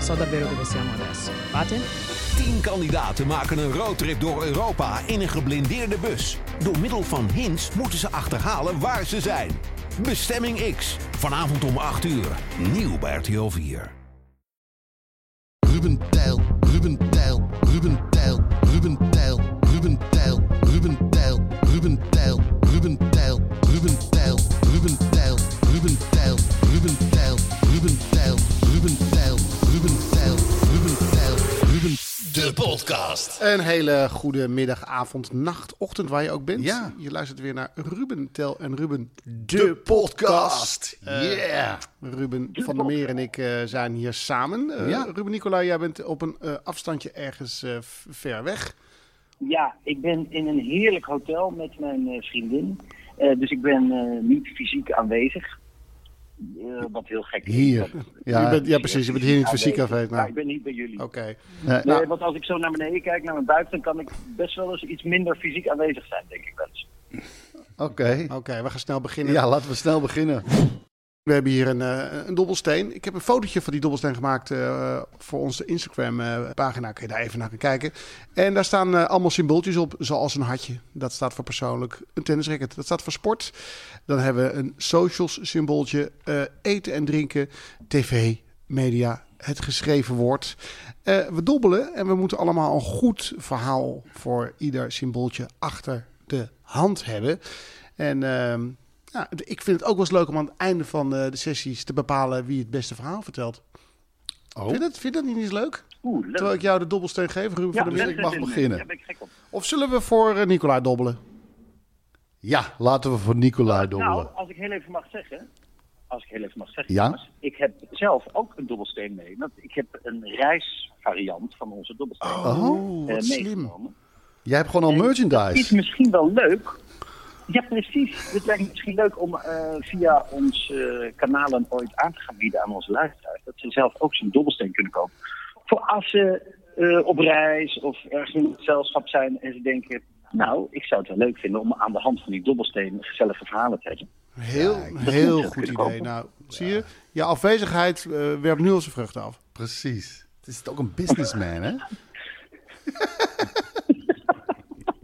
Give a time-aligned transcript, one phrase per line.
[0.00, 1.30] Non so davvero dove siamo adesso.
[1.50, 1.78] Fate?
[2.36, 6.38] Tien kandidaten maken een roadtrip door Europa in een geblindeerde bus.
[6.62, 9.50] Door middel van hints moeten ze achterhalen waar ze zijn.
[10.02, 10.96] Bestemming X.
[11.18, 12.26] Vanavond om 8 uur.
[12.72, 13.90] Nieuw bij RTL 4.
[15.66, 22.39] Ruben Tijl, Ruben Tijl, Ruben Tijl, Ruben Tijl, Ruben Tijl, Ruben Tijl, Ruben Tijl,
[32.40, 33.40] De podcast.
[33.42, 36.64] Een hele goede middag, avond, nacht, ochtend waar je ook bent.
[36.64, 36.92] Ja.
[36.98, 40.98] Je luistert weer naar Ruben Tel en Ruben, De podcast.
[41.04, 41.78] Eh, Yeah.
[42.00, 44.70] Ruben van der Meer en ik eh, zijn hier samen.
[44.70, 45.04] Eh, Ja.
[45.14, 47.76] Ruben Nicolai, jij bent op een eh, afstandje ergens eh,
[48.10, 48.74] ver weg.
[49.38, 52.80] Ja, ik ben in een heerlijk hotel met mijn eh, vriendin.
[53.16, 55.58] Eh, dus ik ben eh, niet fysiek aanwezig.
[56.58, 57.54] Eh, wat heel gek is.
[57.54, 57.78] Hier.
[57.80, 57.90] Dat-
[58.24, 58.42] Ja.
[58.44, 59.06] je bent, ja, precies.
[59.06, 59.76] Je bent hier niet fysiek.
[59.76, 61.02] Maar Nou, ik ben niet bij jullie.
[61.02, 61.20] Oké.
[61.24, 61.34] Nee,
[61.74, 64.10] Nee, nou, want als ik zo naar beneden kijk, naar mijn buik, dan kan ik
[64.36, 66.88] best wel eens iets minder fysiek aanwezig zijn, denk ik wel eens.
[67.76, 68.26] Oké.
[68.34, 69.32] Oké, we gaan snel beginnen.
[69.34, 70.42] Ja, laten we snel beginnen.
[71.30, 72.94] We hebben hier een, eh, een dobbelsteen.
[72.94, 76.92] Ik heb een fotootje van die dobbelsteen gemaakt eh, voor onze Instagram-pagina.
[76.92, 77.92] Kun je daar even naar gaan kijken.
[78.34, 80.78] En daar staan eh, allemaal symbooltjes op, zoals een hartje.
[80.92, 82.00] Dat staat voor persoonlijk.
[82.14, 83.52] Een tennisracket, dat staat voor sport.
[84.04, 86.12] Dan hebben we een socials-symbooltje.
[86.24, 87.48] eh, eten en drinken,
[87.88, 90.56] tv, media, het geschreven woord.
[91.02, 96.48] Eh, we dobbelen en we moeten allemaal een goed verhaal voor ieder symbooltje achter de
[96.62, 97.40] hand hebben.
[97.94, 98.68] En ehm,
[99.12, 101.36] ja, ik vind het ook wel eens leuk om aan het einde van eh, de
[101.36, 103.62] sessies te bepalen wie het beste verhaal vertelt.
[104.56, 104.62] Oh.
[104.62, 105.84] Vind, je dat, vind je dat niet eens leuk?
[106.02, 106.34] Oeh, leuk.
[106.36, 108.16] Terwijl ik jou de dobbelsteen geef, Ruben ja, van der Meer.
[108.16, 108.86] ik mag beginnen.
[108.86, 109.28] Ben ik gek op.
[109.50, 111.18] Of zullen we voor eh, Nicolai dobbelen?
[112.38, 114.14] Ja, laten we voor Nicolai dobbelen.
[114.16, 115.48] Nou, als ik heel even mag zeggen.
[116.06, 116.94] Als ik heel even mag zeggen.
[116.94, 117.04] Ja?
[117.04, 119.34] jongens, Ik heb zelf ook een dobbelsteen mee.
[119.38, 123.94] Want ik heb een reisvariant van onze dobbelsteen Oh, eh, wat slim.
[124.42, 125.74] Jij hebt gewoon al Het is merchandise.
[125.76, 126.78] misschien wel leuk.
[127.52, 128.32] Ja, precies.
[128.32, 132.36] Het lijkt me misschien leuk om eh, via onze eh, kanalen ooit aan te gaan
[132.36, 133.40] bieden aan onze luisteraars.
[133.44, 135.12] Dat ze zelf ook zo'n dobbelsteen kunnen kopen.
[135.64, 140.02] Voor als ze eh, op reis of ergens in het gezelschap zijn en ze denken...
[140.32, 143.44] Nou, ik zou het wel leuk vinden om aan de hand van die dobbelsteen gezellige
[143.44, 144.08] verhalen te hebben.
[144.38, 145.74] Heel, heel goed idee.
[145.74, 146.02] kopen.
[146.02, 146.84] Nou, zie je?
[147.12, 148.04] Je afwezigheid
[148.40, 149.40] werpt nu al zijn vruchten af.
[149.52, 150.26] Precies.
[150.38, 151.72] Het is ook een businessman, hè?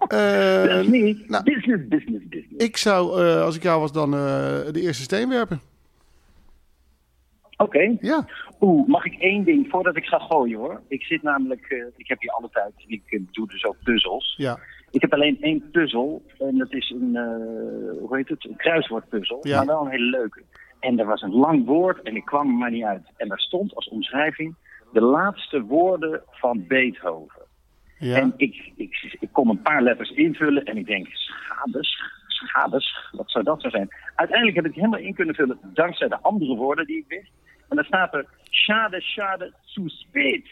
[0.09, 2.65] Eh, Dat is niet nou, business, business, business.
[2.65, 4.19] ik zou, eh, als ik jou was, dan eh,
[4.73, 5.61] de eerste steen werpen.
[7.57, 7.97] Oké.
[8.01, 8.27] Ja.
[8.61, 10.81] Oeh, mag ik één ding voordat ik ga gooien hoor?
[10.89, 14.35] Ik zit namelijk, ik heb hier alle tijd, ik doe dus ook puzzels.
[14.37, 14.59] Ja.
[14.91, 17.17] Ik heb alleen één puzzel en dat is een,
[18.01, 19.57] hoe heet het, een kruiswoordpuzzel, Ja.
[19.57, 20.43] maar wel een hele leuke.
[20.81, 23.03] En er was een lang woord en ik kwam er maar niet uit.
[23.17, 24.55] En daar stond als omschrijving
[24.93, 27.36] de laatste woorden van Beethoven.
[27.99, 28.17] Ja.
[28.17, 33.31] En ik, ik, ik kon een paar letters invullen en ik denk, schades, schades, wat
[33.31, 33.89] zou dat zo zijn?
[34.15, 37.31] Uiteindelijk heb ik het helemaal in kunnen vullen dankzij de andere woorden die ik wist.
[37.69, 40.45] En dan staat er, schade, schade, zu spät.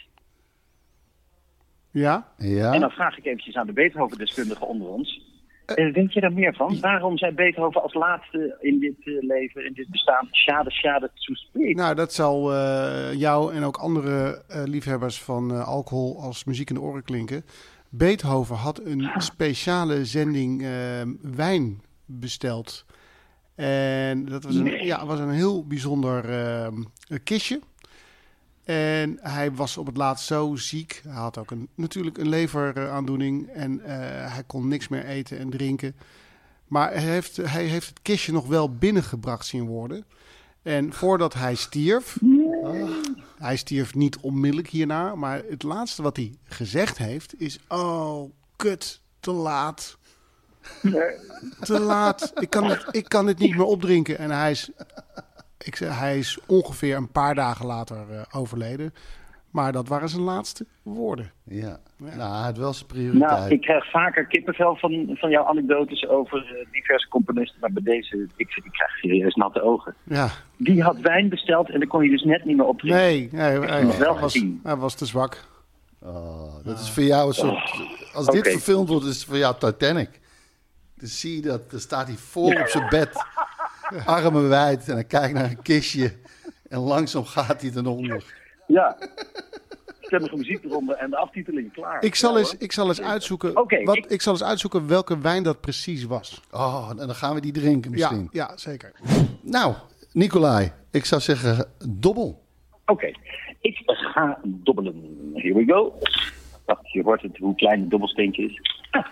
[1.91, 2.29] ja.
[2.37, 2.73] Ja.
[2.73, 5.34] En dan vraag ik eventjes aan de Beethoven-deskundigen onder ons.
[5.67, 6.81] Eh, denk je daar meer van?
[6.81, 11.35] Waarom zei Beethoven als laatste in dit eh, leven, in dit bestaan, schade, schade, zu
[11.35, 11.77] spät?
[11.77, 16.69] Nou, dat zal eh, jou en ook andere eh, liefhebbers van eh, alcohol als muziek
[16.69, 17.45] in de oren klinken.
[17.89, 20.69] Beethoven had een speciale zending eh,
[21.23, 22.85] wijn besteld.
[23.55, 26.69] En dat was een, ja, was een heel bijzonder eh,
[27.25, 27.61] kistje.
[28.65, 31.01] En hij was op het laatst zo ziek.
[31.05, 33.49] Hij had ook een, natuurlijk een leveraandoening.
[33.49, 35.97] En eh, hij kon niks meer eten en drinken.
[36.69, 40.05] Maar hij heeft, hij heeft het kistje nog wel binnengebracht zien worden.
[40.63, 42.19] En voordat hij stierf,
[43.39, 49.01] hij stierf niet onmiddellijk hierna, maar het laatste wat hij gezegd heeft is: Oh, kut,
[49.21, 49.99] te laat.
[51.61, 52.33] Te laat.
[52.35, 54.19] Ik kan, het, ik kan het niet meer opdrinken.
[54.19, 54.71] En hij is,
[55.65, 58.95] ik zeg, hij is ongeveer een paar dagen later eh, overleden.
[59.51, 61.33] Maar dat waren zijn laatste woorden.
[61.45, 61.79] Ja.
[61.97, 63.31] Nou, hij had wel zijn prioriteit.
[63.31, 67.61] Nou, ik krijg vaker kippenvel van, van jouw anekdotes over eh, diverse componisten.
[67.61, 69.95] Maar bij deze, ik, ik krijg serieus natte ogen.
[70.03, 70.29] Ja.
[70.57, 73.01] Die had wijn besteld en dan kon je dus net niet meer opdrinken.
[73.01, 74.61] Nee, nee hij, wel was, gezien.
[74.63, 75.45] hij was te zwak.
[76.03, 77.81] Oh, dat is voor jou een soort...
[78.15, 78.51] Als dit oké.
[78.51, 80.21] verfilmd wordt, is het voor jou Titanic.
[80.95, 83.27] Dan zie je dat, dan staat hij voor op zijn bed.
[84.07, 86.13] Armen wijd en hij kijkt naar een kistje.
[86.69, 88.25] En langzaam gaat hij ten onder.
[88.67, 88.97] Ja.
[90.01, 92.03] Stemmige muziek eronder en de aftiteling klaar.
[92.05, 92.61] Ik zal, Ja, eens, hoor.
[92.63, 93.53] ik zal eens uitzoeken.
[93.53, 94.23] Wat, ik- ik...
[94.23, 96.41] zal eens uitzoeken welke wijn dat precies was.
[96.51, 98.29] Oh, en dan gaan we die drinken Ja, misschien.
[98.33, 98.93] ja, zeker.
[99.41, 99.75] Nou,
[100.13, 102.43] Nicolai, ik zou zeggen dobbel.
[102.87, 103.13] Oké,
[103.61, 105.33] ik ga dobbelen.
[105.35, 105.99] Here we go.
[106.65, 108.61] Wacht, je hoort het, hoe klein het dobbelsteentje is.
[108.91, 109.07] Ah,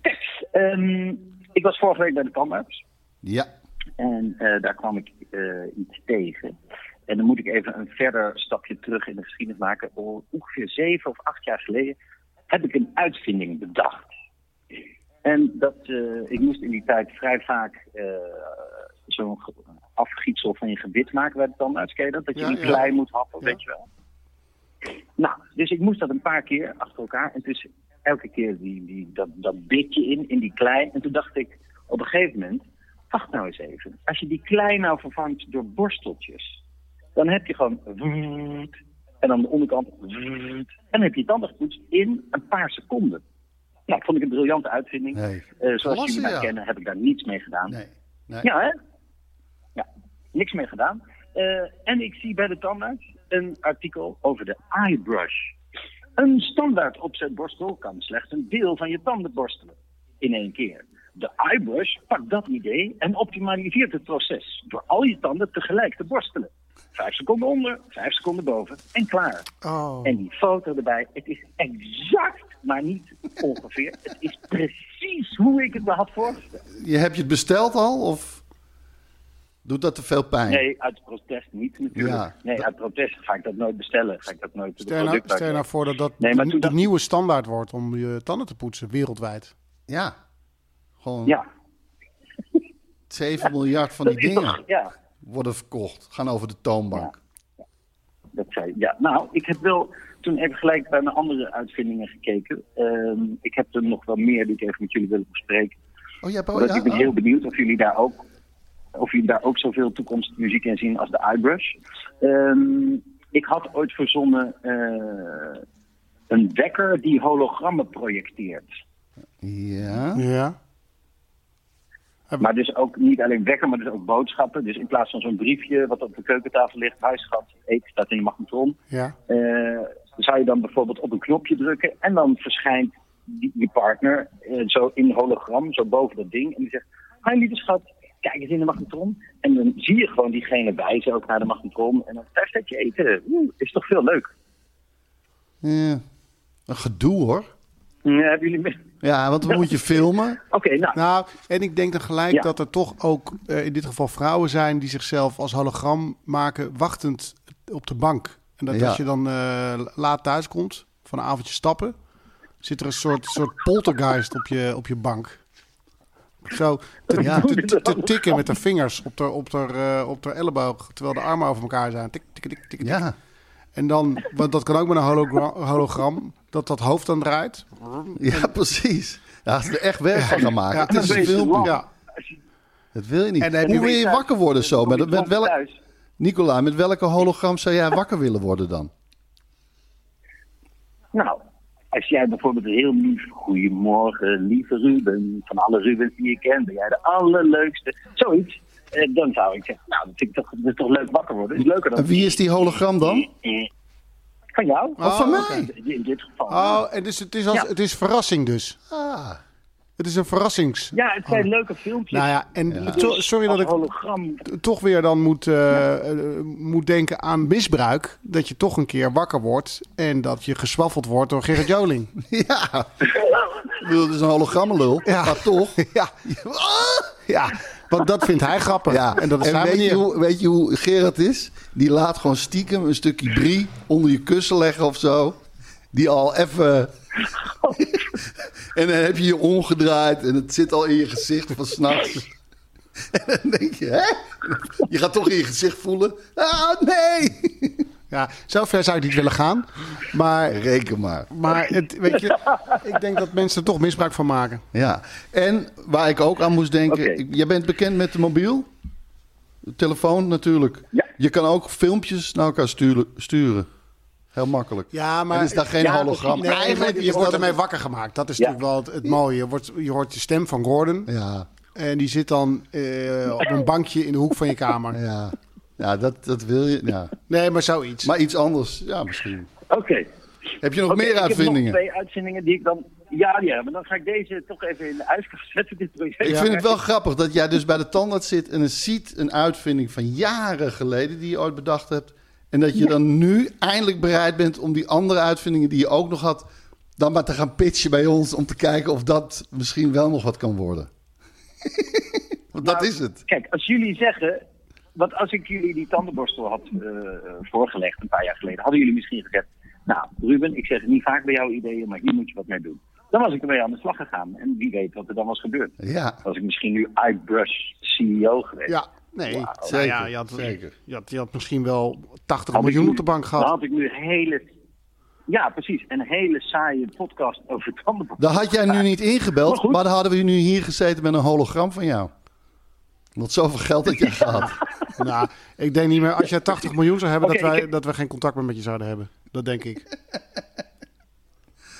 [0.00, 1.14] kijk, ehm,
[1.52, 2.84] ik was vorige week bij de tandarts.
[3.20, 3.46] Ja.
[3.96, 6.58] En eh, daar kwam ik eh, iets tegen.
[7.04, 9.90] En dan moet ik even een verder stapje terug in de geschiedenis maken.
[10.30, 11.96] Ongeveer zeven of acht jaar geleden
[12.46, 14.14] heb ik een uitvinding bedacht.
[15.22, 17.86] En dat, eh, ik moest in die tijd vrij vaak
[19.06, 19.38] zo'n
[19.94, 21.92] afgietsel van je gebit maken bij de tandarts.
[21.92, 22.24] Ken je dat?
[22.24, 23.46] Dat je Ja, klei moet happen, Ja.
[23.46, 23.88] weet je wel.
[25.14, 27.32] Nou, dus ik moest dat een paar keer achter elkaar.
[27.34, 27.66] En dus
[28.02, 30.90] elke keer die, die, dat, dat bitje in, in die klei.
[30.92, 32.62] En toen dacht ik op een gegeven moment,
[33.12, 33.98] wacht nou eens even.
[34.04, 36.64] Als je die klei nou vervangt door borsteltjes,
[37.14, 37.80] dan heb je gewoon
[39.20, 43.22] en dan de onderkant en dan heb je je tandenpoets in een paar seconden.
[43.86, 45.16] Nou, dat vond ik een briljante uitvinding.
[45.16, 45.34] Nee.
[45.34, 46.40] Eh, zoals Klasse, jullie mij ja.
[46.40, 47.70] kennen, heb ik daar niets mee gedaan.
[47.70, 47.86] Nee.
[48.26, 48.40] nee.
[48.42, 48.72] Ja, hè?
[49.74, 49.86] Ja,
[50.32, 51.02] niks mee gedaan.
[51.32, 55.34] Eh, en ik zie bij de tandarts een artikel over de eyebrush.
[56.14, 59.74] Een standaard opzetborstel kan slechts een deel van je tanden borstelen
[60.18, 60.84] in één keer.
[61.12, 66.04] De eyebrush pakt dat idee en optimaliseert het proces door al je tanden tegelijk te
[66.04, 66.48] borstelen.
[66.92, 69.42] Vijf seconden onder, vijf seconden boven en klaar.
[69.66, 70.00] Oh.
[70.02, 73.94] En die foto erbij, het is exact, maar niet ongeveer.
[74.02, 76.80] Het is precies hoe ik het me had voorgesteld.
[76.84, 78.42] Je, heb je het besteld al of
[79.62, 80.50] doet dat te veel pijn?
[80.50, 82.14] Nee, uit protest niet natuurlijk.
[82.14, 84.16] Ja, nee, dat- uit protest ga ik dat nooit bestellen.
[84.20, 86.72] Ga ik dat nooit Stel je nou, stel nou voor dat dat Nee, maar de,
[86.72, 89.54] nieuwe standaard wordt om je tanden te poetsen wereldwijd.
[89.86, 90.30] Ja.
[91.02, 91.46] Gewoon Ja,
[93.08, 94.62] 7 miljard van die dingen toch...
[94.66, 96.08] Ja, worden verkocht.
[96.10, 97.20] Gaan over de toonbank.
[98.30, 102.62] dat zei Ja, nou, ik heb wel toen even gelijk bij mijn andere uitvindingen gekeken.
[102.74, 105.78] Ehm, ik heb er nog wel meer die ik even met jullie wil bespreken.
[106.20, 106.38] Oh, ja?
[106.40, 106.44] ik
[106.82, 106.98] ben oh.
[106.98, 108.24] heel benieuwd of jullie daar ook,
[108.90, 111.74] of jullie daar ook zoveel toekomstmuziek in zien als de iBrush.
[112.20, 112.94] Ehm,
[113.30, 115.62] ik had ooit verzonnen eh,
[116.26, 118.84] een wekker die hologrammen projecteert.
[119.38, 120.14] Ja.
[120.16, 120.61] Ja.
[122.40, 124.64] Maar dus ook niet alleen wekker, maar dus ook boodschappen.
[124.64, 128.16] Dus in plaats van zo'n briefje wat op de keukentafel ligt, huisschat, eten staat in
[128.16, 128.76] je magnetron.
[128.86, 129.14] Ja.
[129.26, 129.80] eh,
[130.16, 132.94] zou je dan bijvoorbeeld op een knopje drukken en dan verschijnt
[133.24, 136.56] die, je partner eh, zo in hologram, zo boven dat ding.
[136.56, 136.86] En die zegt,
[137.22, 137.82] hi lieve schat,
[138.20, 139.22] kijk eens in de magnetron.
[139.40, 142.06] En dan zie je gewoon diegene wijzen ook naar de magnetron.
[142.06, 143.22] En dan daar staat je eten.
[143.30, 144.34] Oeh, is toch veel leuk.
[145.58, 146.00] ja.
[146.66, 147.44] Een gedoe hoor.
[148.02, 148.78] Hebben jullie?
[148.98, 150.40] Ja, want dan moet je filmen.
[150.50, 150.92] Oké, nou.
[150.94, 152.40] Nou, en ik denk dan gelijk Ja.
[152.40, 156.76] dat er toch ook eh, in dit geval vrouwen zijn die zichzelf als hologram maken,
[156.76, 157.34] wachtend
[157.72, 158.38] op de bank.
[158.56, 158.86] En dat Ja.
[158.88, 161.94] als je dan eh, laat thuis komt, van een avondje stappen,
[162.58, 165.40] zit er een soort, soort poltergeist op je, op je bank.
[166.44, 167.40] Zo te, Ja.
[167.40, 170.90] te, te- te tikken met de vingers op de, op de, eh, op de elleboog,
[170.92, 172.10] terwijl de armen over elkaar zijn.
[172.10, 172.86] Tik, tik, tik, tik, tik.
[172.88, 173.14] Ja.
[173.72, 177.66] En dan, want dat kan ook met een hologra- hologram, dat dat hoofd dan draait.
[178.18, 179.20] Ja, precies.
[179.44, 180.78] Ja, als ze er echt werk van gaan maken.
[180.78, 181.70] Ja, het is een filmpje.
[181.70, 181.88] Ja,
[182.92, 183.42] Dat wil je niet.
[183.42, 184.16] En Hoe wil je thuis.
[184.16, 184.84] wakker worden zo?
[184.84, 185.50] Met, met welk.
[186.16, 188.90] Nicola, met welke hologram zou jij wakker willen worden dan?
[191.12, 191.40] Nou,
[191.88, 196.74] als jij bijvoorbeeld heel lief, goedemorgen, lieve Ruben, van alle Rubens die je kent, ben
[196.74, 198.60] jij de allerleukste, zoiets.
[198.92, 201.34] Eh, dan zou ik zeggen, nou, dat, vind ik toch, dat is toch leuk wakker
[201.34, 201.56] worden.
[201.56, 201.98] Dat is leuker dan...
[201.98, 203.28] En wie is die hologram dan?
[204.46, 204.92] Van jou?
[204.96, 205.68] Oh, van mij?
[205.84, 206.46] In dit geval.
[206.46, 207.66] Oh, en dus het is, als, Ja.
[207.66, 208.78] het is verrassing dus.
[208.90, 209.30] Ah,
[209.96, 210.92] Het is een verrassings.
[210.94, 212.18] Ja, het zijn leuke filmpjes.
[212.18, 212.90] Nou ja, en Ja.
[212.90, 214.34] to- sorry dat ik hologram.
[214.60, 218.18] toch weer dan moet, eh, eh, moet denken aan misbruik.
[218.22, 222.08] Dat je toch een keer wakker wordt en dat je geswaffeld wordt door Gerrit Joling.
[222.48, 222.86] ja.
[222.98, 225.00] Ik bedoel, het is een hologrammenlul.
[225.04, 225.24] Ja.
[225.24, 225.68] Maar toch.
[225.92, 226.08] ja,
[227.26, 227.50] ja,
[227.92, 228.92] want dat vindt hij grappig.
[228.92, 231.50] Ja, En dat is zijn weet, je hoe, weet je hoe Gerard is?
[231.72, 235.40] Die laat gewoon stiekem een stukje brie onder je kussen leggen of zo.
[235.90, 236.90] Die al even...
[238.74, 242.28] en dan heb je je omgedraaid en het zit al in je gezicht van s'nachts.
[243.10, 244.14] en dan denk je, hè?
[244.88, 246.14] Je gaat toch in je gezicht voelen.
[246.34, 247.40] Ah, nee!
[248.12, 249.66] Ja, zover zou ik niet willen gaan.
[250.12, 251.26] Maar, Reken maar.
[251.34, 252.38] maar het, weet je,
[252.82, 254.60] ik denk dat mensen er toch misbruik van maken.
[254.70, 255.00] Ja.
[255.30, 257.18] En waar ik ook aan moest denken.
[257.18, 258.64] Ik- jij bent bekend met de mobiel?
[259.60, 260.82] De telefoon natuurlijk.
[260.90, 261.04] Ja.
[261.16, 263.04] Je kan ook filmpjes naar elkaar sturen.
[263.16, 263.66] sturen.
[264.28, 264.88] Heel makkelijk.
[264.90, 265.38] Ja, maar...
[265.38, 266.40] En is daar geen Ja, hologram?
[266.40, 268.14] Nee, Eigenlijk je wordt ermee wakker gemaakt.
[268.14, 268.44] Dat is Ja.
[268.50, 269.36] natuurlijk wel het, het mooie.
[269.36, 271.02] Je, wordt, je hoort de stem van Gordon.
[271.06, 272.82] Ja, En die zit dan eh,
[273.34, 274.98] op een bankje in de hoek van je kamer.
[275.02, 275.30] ja.
[275.82, 276.80] Ja dat, dat wil je.
[276.84, 277.08] Ja.
[277.26, 278.04] Nee, maar zoiets.
[278.04, 279.46] Maar iets anders, ja, misschien.
[279.68, 280.04] Oké.
[280.60, 281.62] Heb je nog meer Ik heb uitvindingen?
[281.64, 282.84] nog twee uitvindingen die ik dan...
[283.10, 286.28] Ja, ja, maar dan ga ik deze toch even in de ijskast zetten, dit project.
[286.28, 289.32] Ik vind het wel grappig dat jij dus bij de tandarts zit en ziet een
[289.32, 292.14] uitvinding van jaren geleden die je ooit bedacht hebt.
[292.50, 296.10] En dat je dan nu eindelijk bereid bent om die andere uitvindingen die je ook
[296.10, 296.46] nog had,
[296.96, 300.22] dan maar te gaan pitchen bij ons om te kijken of dat misschien wel nog
[300.22, 300.88] wat kan worden.
[302.52, 303.22] Want dat Nou, is het.
[303.24, 304.40] Kijk, als jullie zeggen...
[304.92, 308.60] Want als ik jullie die tandenborstel had eh, eh, voorgelegd een paar jaar geleden...
[308.60, 309.46] hadden jullie misschien gezegd...
[309.84, 312.46] Nou, Ruben, ik zeg het niet vaak bij jouw ideeën, maar hier moet je wat
[312.46, 312.80] mee doen.
[313.10, 314.36] Dan was ik ermee aan de slag gegaan.
[314.36, 315.70] En wie weet wat er dan was gebeurd.
[315.76, 318.70] Ja, Dan was ik misschien nu iBrush CEO geweest.
[318.70, 319.32] Ja, nee.
[319.32, 319.42] Wauw.
[319.44, 320.72] Nou Zeker, ja, je, had, zeker.
[320.84, 323.28] Je, had, je had misschien wel 80 Had ik miljoen nu- op de bank Dan
[323.30, 323.48] gehad.
[323.48, 324.42] had ik nu een hele...
[325.26, 325.84] Ja, precies.
[325.88, 328.28] Een hele saaie podcast over tandenborstel.
[328.30, 329.70] daar had jij nu niet Maar ingebeld, goed.
[329.72, 332.10] maar dan hadden we nu hier gezeten met een hologram van jou.
[333.12, 334.50] Want zoveel geld had jij gehad.
[334.96, 337.84] Nou, ik denk niet meer, als jij 80 miljoen zou hebben, dat, wij, ik dat
[337.84, 339.08] we geen contact meer met je zouden hebben.
[339.30, 339.98] Dat denk ik.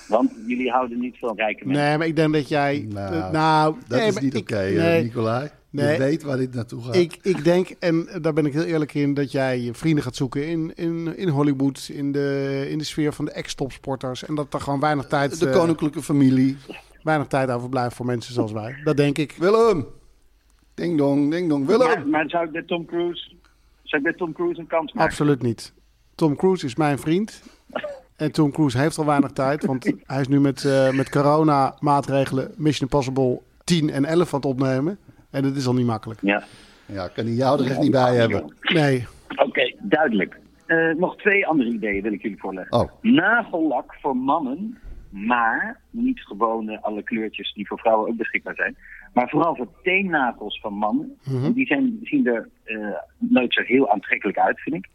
[0.09, 1.85] Want jullie houden niet van rijke mensen.
[1.85, 2.87] Nee, maar ik denk dat jij...
[2.89, 5.51] Nou, eh, nou Dat nee, is niet oké, eh, nee, Nicolai.
[5.71, 5.93] Nee.
[5.93, 6.95] Je weet waar dit naartoe gaat.
[6.95, 10.17] Ik, ik denk, en daar ben ik heel eerlijk in, dat jij je vrienden gaat
[10.17, 14.25] zoeken in, in, in Hollywood, in de, in de sfeer van de ex-topsporters.
[14.25, 16.57] En dat er gewoon weinig tijd, de eh, koninklijke familie.
[17.03, 18.81] weinig tijd overblijft voor mensen zoals wij.
[18.85, 19.35] Dat denk ik.
[19.39, 19.87] Willem!
[20.75, 21.67] Ding dong, ding dong.
[21.67, 21.87] Willem!
[21.87, 23.33] Maar, maar zou ik bij Tom Cruise...
[23.83, 25.11] Zou ik bij Tom Cruise een kans maken?
[25.11, 25.73] Absoluut niet.
[26.15, 27.43] Tom Cruise is mijn vriend.
[28.17, 32.55] En Tom Cruise heeft al weinig tijd, want hij is nu met, eh, met corona-maatregelen
[32.57, 34.99] Mission Impossible 10 en 11 aan het opnemen.
[35.31, 36.21] En dat is al niet makkelijk.
[36.23, 36.45] Ja.
[36.87, 38.55] Ja, kan hij jou er echt niet bij hebben.
[38.63, 40.39] Nee, Oké, duidelijk.
[40.67, 42.81] Eh, nog twee andere ideeën wil ik jullie voorleggen.
[42.81, 42.91] Oh.
[43.01, 48.77] Nagellak voor mannen, maar niet gewone alle kleurtjes die voor vrouwen ook beschikbaar zijn.
[49.13, 51.19] Maar vooral voor teennagels van mannen.
[51.25, 51.53] Mhm.
[51.53, 52.77] Die zijn, zien er eh,
[53.19, 54.89] nooit zo heel aantrekkelijk uit, vind ik.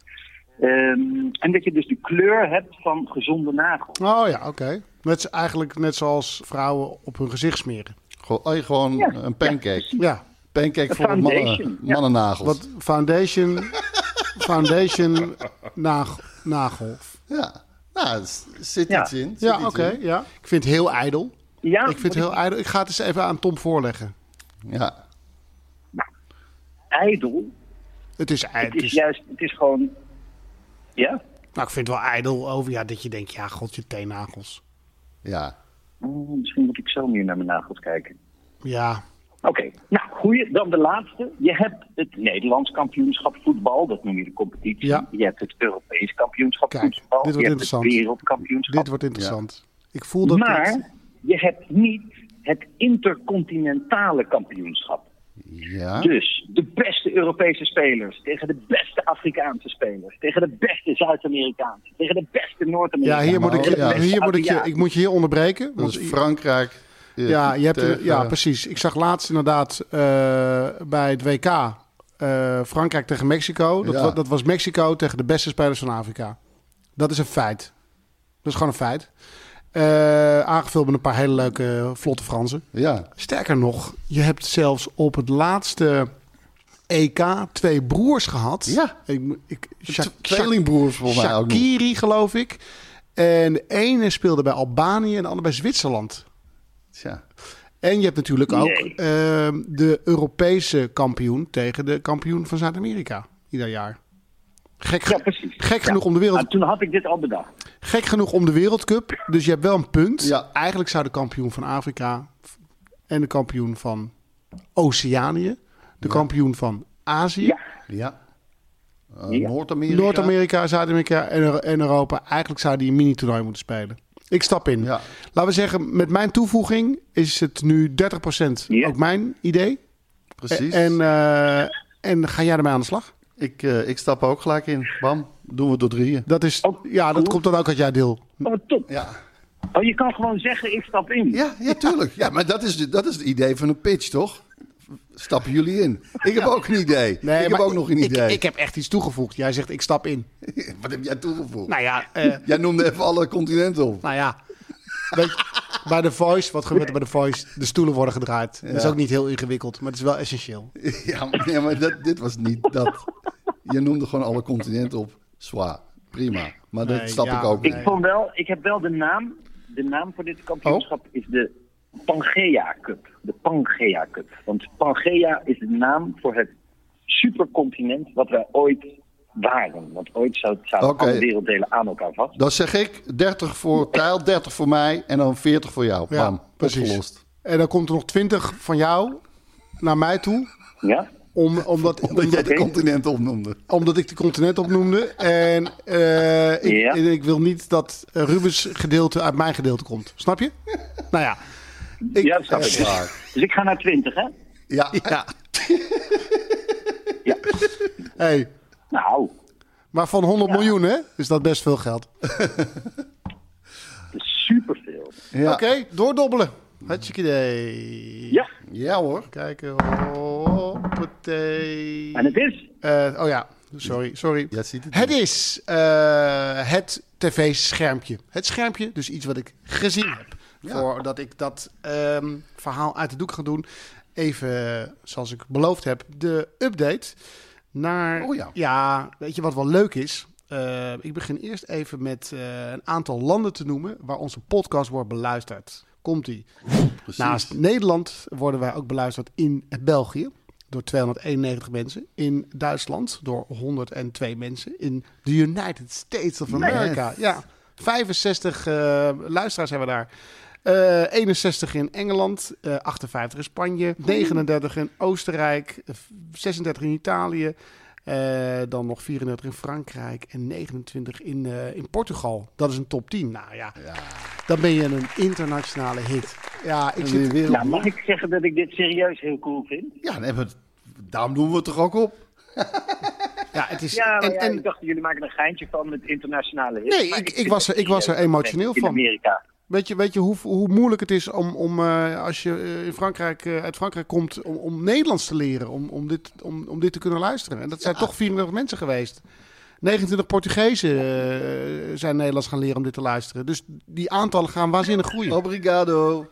[0.60, 3.98] Ehm, en dat je dus de kleur hebt van gezonde nagels.
[3.98, 4.82] oh ja, oké.
[5.02, 7.96] Net, eigenlijk net zoals vrouwen op hun gezicht smeren.
[8.20, 9.94] Gewoon, oh, gewoon Ja, een pancake.
[9.98, 12.46] Ja, Pancake Een voor mannen, mannennagels.
[12.46, 13.58] wat foundation,
[14.50, 15.34] foundation
[15.74, 16.96] nag, nagel.
[17.26, 17.52] Ja,
[17.94, 18.26] nou, er
[18.60, 19.00] zit Ja.
[19.02, 19.28] iets in.
[19.38, 20.20] zit Ja, oké, ja.
[20.40, 21.30] Ik vind het heel ijdel.
[21.60, 22.58] Ja, ik vind het heel ijdel.
[22.58, 24.14] Ik ga het eens even aan Tom voorleggen.
[24.66, 25.04] Ja,
[26.88, 27.50] ijdel.
[28.16, 29.88] Het is Het is juist, het is gewoon...
[30.94, 31.10] Ja?
[31.52, 34.62] Nou, ik vind het wel ijdel over ja, dat je denkt, ja, god, je teennagels.
[35.22, 35.56] ja.
[36.00, 38.16] Oh, misschien moet ik zo meer naar mijn nagels kijken.
[38.62, 39.02] Ja,
[39.40, 40.52] Oké, nou goeie.
[40.52, 41.30] Dan de laatste.
[41.38, 44.86] Je hebt het Nederlands kampioenschap voetbal, dat noem je de competitie.
[44.86, 45.08] Ja.
[45.10, 47.02] Je hebt het Europees kampioenschap Kijk, voetbal.
[47.08, 47.84] dit wordt je hebt interessant.
[47.84, 48.74] het wereldkampioenschap.
[48.76, 49.66] dit wordt interessant.
[49.92, 52.02] Ik voel dat maar dit- je hebt niet
[52.42, 55.06] het intercontinentale kampioenschap.
[55.50, 56.00] Ja.
[56.00, 62.14] Dus de beste Europese spelers tegen de beste Afrikaanse spelers, tegen de beste Zuid-Amerikaanse, tegen
[62.14, 63.28] de beste Ja, Noord-Amerikaanse.
[63.28, 63.94] hier moet ik, ja.
[63.94, 65.66] hier moet ik, je, ik moet je hier onderbreken.
[65.66, 66.82] Dat Want, is Frankrijk.
[67.16, 68.66] eh, ja, je hebt, tegen- ja, precies.
[68.66, 71.44] Ik zag laatst inderdaad eh, bij het WK
[72.16, 73.82] eh, Frankrijk tegen Mexico.
[73.82, 74.10] Dat, Ja.
[74.10, 76.38] dat was Mexico tegen de beste spelers van Afrika.
[76.94, 77.72] Dat is een feit.
[78.42, 79.10] Dat is gewoon een feit.
[79.78, 82.62] Eh, aangevuld met een paar hele leuke, vlotte Fransen.
[82.70, 86.06] Ja, Sterker nog, je hebt zelfs op het laatste
[86.86, 88.66] EK twee broers gehad.
[88.66, 88.96] Ja.
[89.06, 89.68] Ik, ik,
[90.20, 91.52] tweelingbroers volgens mij ook
[91.96, 92.56] geloof ik.
[93.14, 96.24] En de ene speelde bij Albanië en de andere bij Zwitserland.
[96.90, 97.24] Tja.
[97.80, 98.94] En je hebt natuurlijk ook Nee.
[98.94, 103.26] ehm, de Europese kampioen tegen de kampioen van Zuid-Amerika.
[103.50, 103.98] Ieder jaar.
[104.78, 105.54] Gek, Ja, precies.
[105.56, 105.84] gek Ja.
[105.84, 107.67] genoeg om de wereld, toen had ik dit al bedacht.
[107.88, 109.24] Gek genoeg om de Wereldcup.
[109.26, 110.22] Dus je hebt wel een punt.
[110.24, 110.48] Ja.
[110.52, 112.26] Eigenlijk zou de kampioen van Afrika
[113.06, 114.12] en de kampioen van
[114.72, 115.56] Oceanië,
[115.98, 117.58] de kampioen van Azië, Ja.
[117.86, 118.20] Ja.
[119.16, 119.48] Eh.
[119.48, 120.00] Noord-Amerika.
[120.02, 122.22] Noord-Amerika, Zuid-Amerika en, en Europa.
[122.28, 123.98] Eigenlijk zou die een mini-toernooi moeten spelen.
[124.28, 124.82] Ik stap in.
[124.82, 125.00] Ja.
[125.32, 128.88] Laten we zeggen, met mijn toevoeging is het nu 30% Ja.
[128.88, 129.78] ook mijn idee.
[130.34, 130.74] Precies.
[130.74, 131.60] En, eh,
[132.00, 133.14] en ga jij ermee aan de slag?
[133.38, 134.88] Ik, eh, ik stap er ook gelijk in.
[135.00, 136.22] Bam, doen we door drieën.
[136.26, 138.18] Dat is, Oh, ja, dat komt dan ook uit jouw deel.
[138.42, 138.90] Oh, top.
[138.90, 139.08] Ja.
[139.72, 141.30] Oh, je kan gewoon zeggen, ik stap in.
[141.30, 142.12] Ja, ja, tuurlijk.
[142.14, 144.42] Ja, maar dat is, de- dat is het idee van een pitch, toch?
[145.14, 146.02] stappen jullie in?
[146.22, 147.12] Ik heb ook een idee.
[147.12, 148.32] ik heb ook nog een idee.
[148.32, 149.36] Ik, heb echt iets toegevoegd.
[149.36, 150.26] Jij zegt, ik stap in.
[150.80, 151.68] Wat heb jij toegevoegd?
[151.68, 154.02] Nou ja, eh, Jij noemde even alle continenten op.
[154.02, 154.36] nou ja.
[155.10, 155.44] Weet je,
[155.88, 157.46] bij de Voice, wat gebeurt er bij de Voice?
[157.58, 158.60] De stoelen worden gedraaid.
[158.66, 160.70] Dat is ook niet heel ingewikkeld, maar het is wel essentieel.
[161.04, 163.04] Ja, maar, nee, maar dat, dit was niet dat.
[163.62, 165.16] Je noemde gewoon alle continenten op.
[165.36, 165.78] Zwaar,
[166.10, 166.46] prima.
[166.70, 167.64] Maar dat stap ja, ik ook.
[167.64, 167.82] Ik Nee.
[167.82, 169.34] vond wel, ik heb wel de naam.
[169.74, 171.50] De naam voor dit kampioenschap is de
[172.04, 173.08] Pangea Cup.
[173.20, 174.28] De Pangea Cup.
[174.44, 176.48] Want Pangea is de naam voor het
[177.04, 178.86] supercontinent wat wij ooit
[179.40, 179.92] waren.
[179.92, 181.04] Want ooit zou- zaten Oké.
[181.04, 182.38] alle werelddelen aan elkaar vast.
[182.38, 186.06] Dan zeg ik 30 voor Tijl, 30 voor mij en dan 40 voor jou.
[186.10, 186.80] Ja, Bam, precies.
[186.82, 187.26] opgelost.
[187.42, 189.14] En dan komt er nog 20 van jou
[189.78, 190.48] naar mij toe.
[190.80, 191.08] Ja?
[191.32, 193.56] Om, omdat, Omdat jij omdat, de continenten opnoemde.
[193.66, 195.06] omdat ik de continent opnoemde.
[195.16, 196.92] En, eh, ik, Ja.
[196.94, 200.12] en ik wil niet dat Rubens gedeelte uit mijn gedeelte komt.
[200.16, 200.50] Snap je?
[201.10, 201.36] nou ja.
[202.12, 202.78] Ik, ja, dat snap ik.
[202.78, 203.12] Waar.
[203.34, 204.28] Dus ik ga naar 20, hè?
[204.66, 205.24] Ja, ja.
[207.24, 207.36] Ja.
[208.16, 208.48] Hey,
[208.88, 209.30] Nou,
[209.90, 210.96] maar van 100 miljoen, hè?
[211.16, 212.08] Is dat best veel geld.
[214.48, 215.12] superveel.
[215.30, 215.52] ja.
[215.52, 216.50] Oké, doordobbelen.
[216.86, 218.32] Hartstikke idee.
[218.32, 219.28] Ja, ja hoor.
[219.28, 219.82] Kijken.
[220.14, 222.14] Hoppatee.
[222.14, 222.68] en het is.
[222.80, 224.48] Eh, oh ja, sorry, sorry.
[224.50, 228.18] Ziet het Het is eh, het tv-schermpje.
[228.28, 230.36] Het schermpje, dus iets wat ik gezien heb.
[230.62, 233.64] Voordat ik dat ehm, verhaal uit de doek ga doen.
[234.12, 237.06] Even, zoals ik beloofd heb, de update
[237.70, 238.22] naar...
[238.22, 239.08] Oh ja.
[239.18, 240.26] weet je wat wel leuk is?
[240.46, 243.96] Eh, ik begin eerst even met eh, een aantal landen te noemen...
[244.00, 245.84] waar onze podcast wordt beluisterd.
[246.02, 246.46] Komt-ie.
[247.16, 250.28] Naast Nederland worden wij ook beluisterd in België
[250.68, 252.06] door 291 mensen.
[252.14, 254.78] In Duitsland door 102 mensen.
[254.78, 257.14] In de United States of America.
[257.16, 257.44] Ja,
[257.74, 258.74] 65 eh,
[259.26, 260.08] luisteraars hebben we daar.
[260.72, 265.94] Eh, 61 in Engeland, eh, 58 in Spanje, 39 in Oostenrijk, eh,
[266.32, 267.54] 36 in Italië,
[268.04, 272.48] eh, dan nog 34 in Frankrijk en 29 in, eh, in Portugal.
[272.56, 273.30] Dat is een top 10.
[273.30, 273.72] Nou ja,
[274.46, 276.36] dan ben je een internationale hit.
[276.64, 279.84] Ja, ik zit, wereld- Nou, mag ik zeggen dat ik dit serieus heel cool vind?
[280.02, 282.14] Ja, dan hebben we het- daarom doen we het toch ook op.
[283.58, 283.94] ja, het is.
[283.94, 286.96] Ja, maar en, ja, en, ik dacht, jullie maken een geintje van met internationale hits.
[286.96, 288.88] Nee, ik- ik was er- ik was er emotioneel in van.
[288.90, 289.42] Amerika.
[289.68, 292.86] Weet je, weet je hoe, hoe moeilijk het is om, om eh, als je eh,
[292.86, 296.68] in Frankrijk, eh, uit Frankrijk komt, om, om Nederlands te leren, om, om, dit, om,
[296.68, 297.62] om dit te kunnen luisteren?
[297.62, 299.20] En dat zijn toch 34 mensen geweest.
[299.80, 303.46] 29 Portugezen zijn Nederlands gaan leren om dit te luisteren.
[303.46, 305.32] Dus die aantallen gaan waanzinnig groeien.
[305.32, 306.26] Obrigado.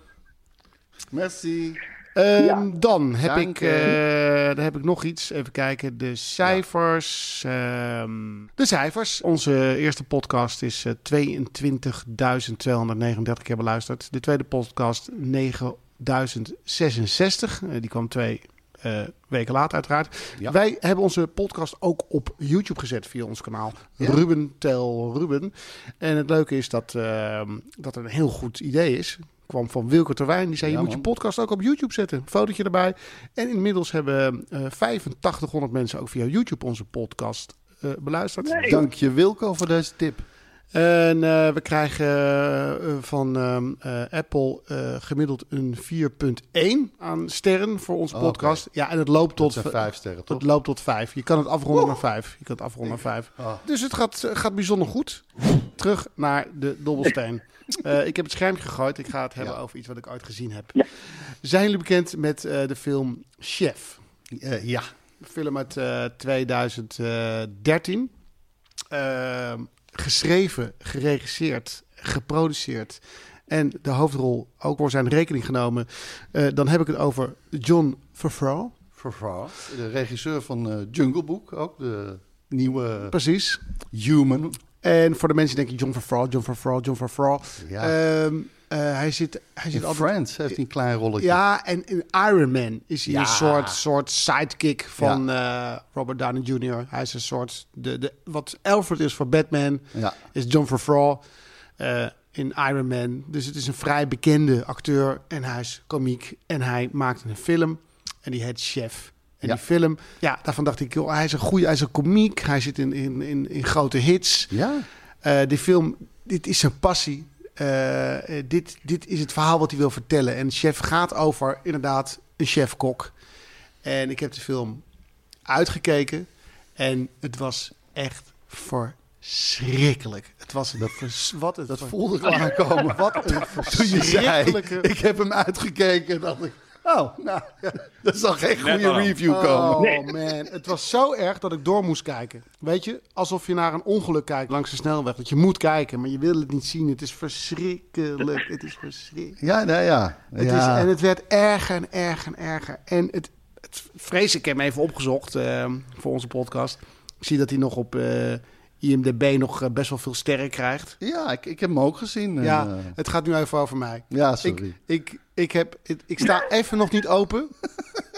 [1.10, 1.78] Merci.
[2.16, 5.30] Ehm, Dan heb Dank ik, eh, dan heb ik nog iets.
[5.30, 5.98] Even kijken.
[5.98, 7.42] De cijfers.
[7.46, 8.10] ehm,
[8.54, 9.20] de cijfers.
[9.20, 14.08] Onze eerste podcast is eh 22.239 keer beluisterd.
[14.12, 17.62] De tweede podcast 9.066.
[17.62, 18.40] Eh, die kwam twee
[18.80, 20.16] eh, weken later uiteraard.
[20.38, 20.52] Ja.
[20.52, 23.72] Wij hebben onze podcast ook op YouTube gezet via ons kanaal.
[23.92, 24.10] Ja.
[24.10, 25.52] Ruben Tel Ruben.
[25.98, 29.18] En het leuke is dat, ehm, dat een heel goed idee is.
[29.46, 30.48] Kwam van Wilke Terwijn.
[30.48, 32.22] Die zei, Ja, je moet je podcast ook op YouTube zetten.
[32.24, 32.94] Fotootje erbij.
[33.34, 38.48] En inmiddels hebben eh 8500 mensen ook via YouTube onze podcast eh, beluisterd.
[38.48, 38.70] Nee.
[38.70, 40.22] Dank je Wilco voor deze tip.
[40.70, 47.96] En eh, we krijgen van ehm, eh, Apple eh, gemiddeld een 4.1 aan sterren voor
[47.96, 48.68] onze Oh, podcast.
[48.72, 50.38] Ja, en het loopt tot zijn vijf sterren, toch?
[50.38, 51.14] het loopt tot vijf.
[51.14, 52.36] Je kan het afronden naar vijf.
[52.38, 53.32] Je kan het afronden naar vijf.
[53.36, 53.52] Ah.
[53.64, 55.24] Dus het gaat, gaat bijzonder goed.
[55.74, 57.42] Terug naar de dobbelsteen.
[57.82, 58.98] Eh, ik heb het schermpje gegooid.
[58.98, 59.60] Ik ga het hebben Ja.
[59.60, 60.70] over iets wat ik ooit gezien heb.
[60.74, 60.84] Ja.
[61.40, 64.00] Zijn jullie bekend met eh, de film Chef?
[64.40, 64.82] Eh, ja.
[65.20, 68.10] Een film uit eh, 2013.
[68.88, 69.60] Ehm,
[69.92, 72.98] geschreven, geregisseerd, geproduceerd.
[73.46, 75.86] En de hoofdrol ook voor zijn rekening genomen.
[76.54, 78.70] Dan heb ik het over John Favreau.
[78.90, 83.60] Favreau, de regisseur van Jungle Book, ook de nieuwe Precies.
[83.90, 84.54] Human.
[84.80, 87.40] En voor de mensen die denken John Favreau, John Favreau, John Favreau.
[87.68, 87.82] Ja.
[88.68, 90.10] Eh, hij zit, hij zit In altijd...
[90.10, 91.26] Friends heeft hij een klein rolletje.
[91.26, 93.20] Ja, en in Iron Man is hij Ja.
[93.20, 96.86] een soort, soort sidekick van eh, Robert Downey Jr.
[96.88, 97.66] Hij is een soort...
[97.74, 100.14] De, de, wat Alfred is voor Batman, Ja.
[100.32, 101.18] is John Favreau
[101.76, 103.24] eh, in Iron Man.
[103.26, 106.36] Dus het is een vrij bekende acteur en hij is komiek.
[106.46, 107.80] En hij maakt een film
[108.20, 109.12] en die heet Chef.
[109.46, 109.54] En Ja.
[109.54, 112.40] die film, ja, daarvan dacht ik, joh, hij is een goede, hij is een komiek.
[112.40, 114.46] Hij zit in, in, in, in grote hits.
[114.50, 114.78] Ja.
[115.20, 117.26] Eh, die film, dit is zijn passie.
[117.54, 120.34] Eh, dit, dit is het verhaal wat hij wil vertellen.
[120.36, 123.12] En Chef gaat over inderdaad een chef-kok.
[123.80, 124.82] En ik heb de film
[125.42, 126.26] uitgekeken.
[126.72, 130.34] En het was echt verschrikkelijk.
[130.36, 132.96] Het was een vers- wat Dat voelde ik aankomen.
[133.06, 134.80] Wat een Toen je zei, verschrikkelijke...
[134.88, 136.52] ik heb hem uitgekeken, dacht ik,
[136.86, 137.40] Oh, nou,
[138.02, 138.98] er zal geen goede al.
[138.98, 139.98] review komen.
[139.98, 142.42] Oh man, het was zo erg dat ik door moest kijken.
[142.58, 145.14] Weet je, alsof je naar een ongeluk kijkt langs de snelweg.
[145.14, 146.88] Dat je moet kijken, maar je wil het niet zien.
[146.88, 148.48] Het is verschrikkelijk.
[148.48, 149.40] Het is verschrikkelijk.
[149.40, 150.18] Ja, nou ja.
[150.30, 150.78] Het is, ja.
[150.78, 152.80] en het werd erger en erger en erger.
[152.84, 156.78] En het, het vrees, ik heb hem even opgezocht eh, voor onze podcast.
[157.18, 158.32] Ik zie dat hij nog op eh,
[158.78, 160.96] IMDb nog eh, best wel veel sterren krijgt.
[160.98, 162.38] ja ik, ik heb hem ook gezien.
[162.38, 164.04] en, ja, eh, het gaat nu even over mij.
[164.08, 164.66] ja, sorry.
[164.86, 167.48] Ik, ik, ik, heb, ik, ik sta even nog niet open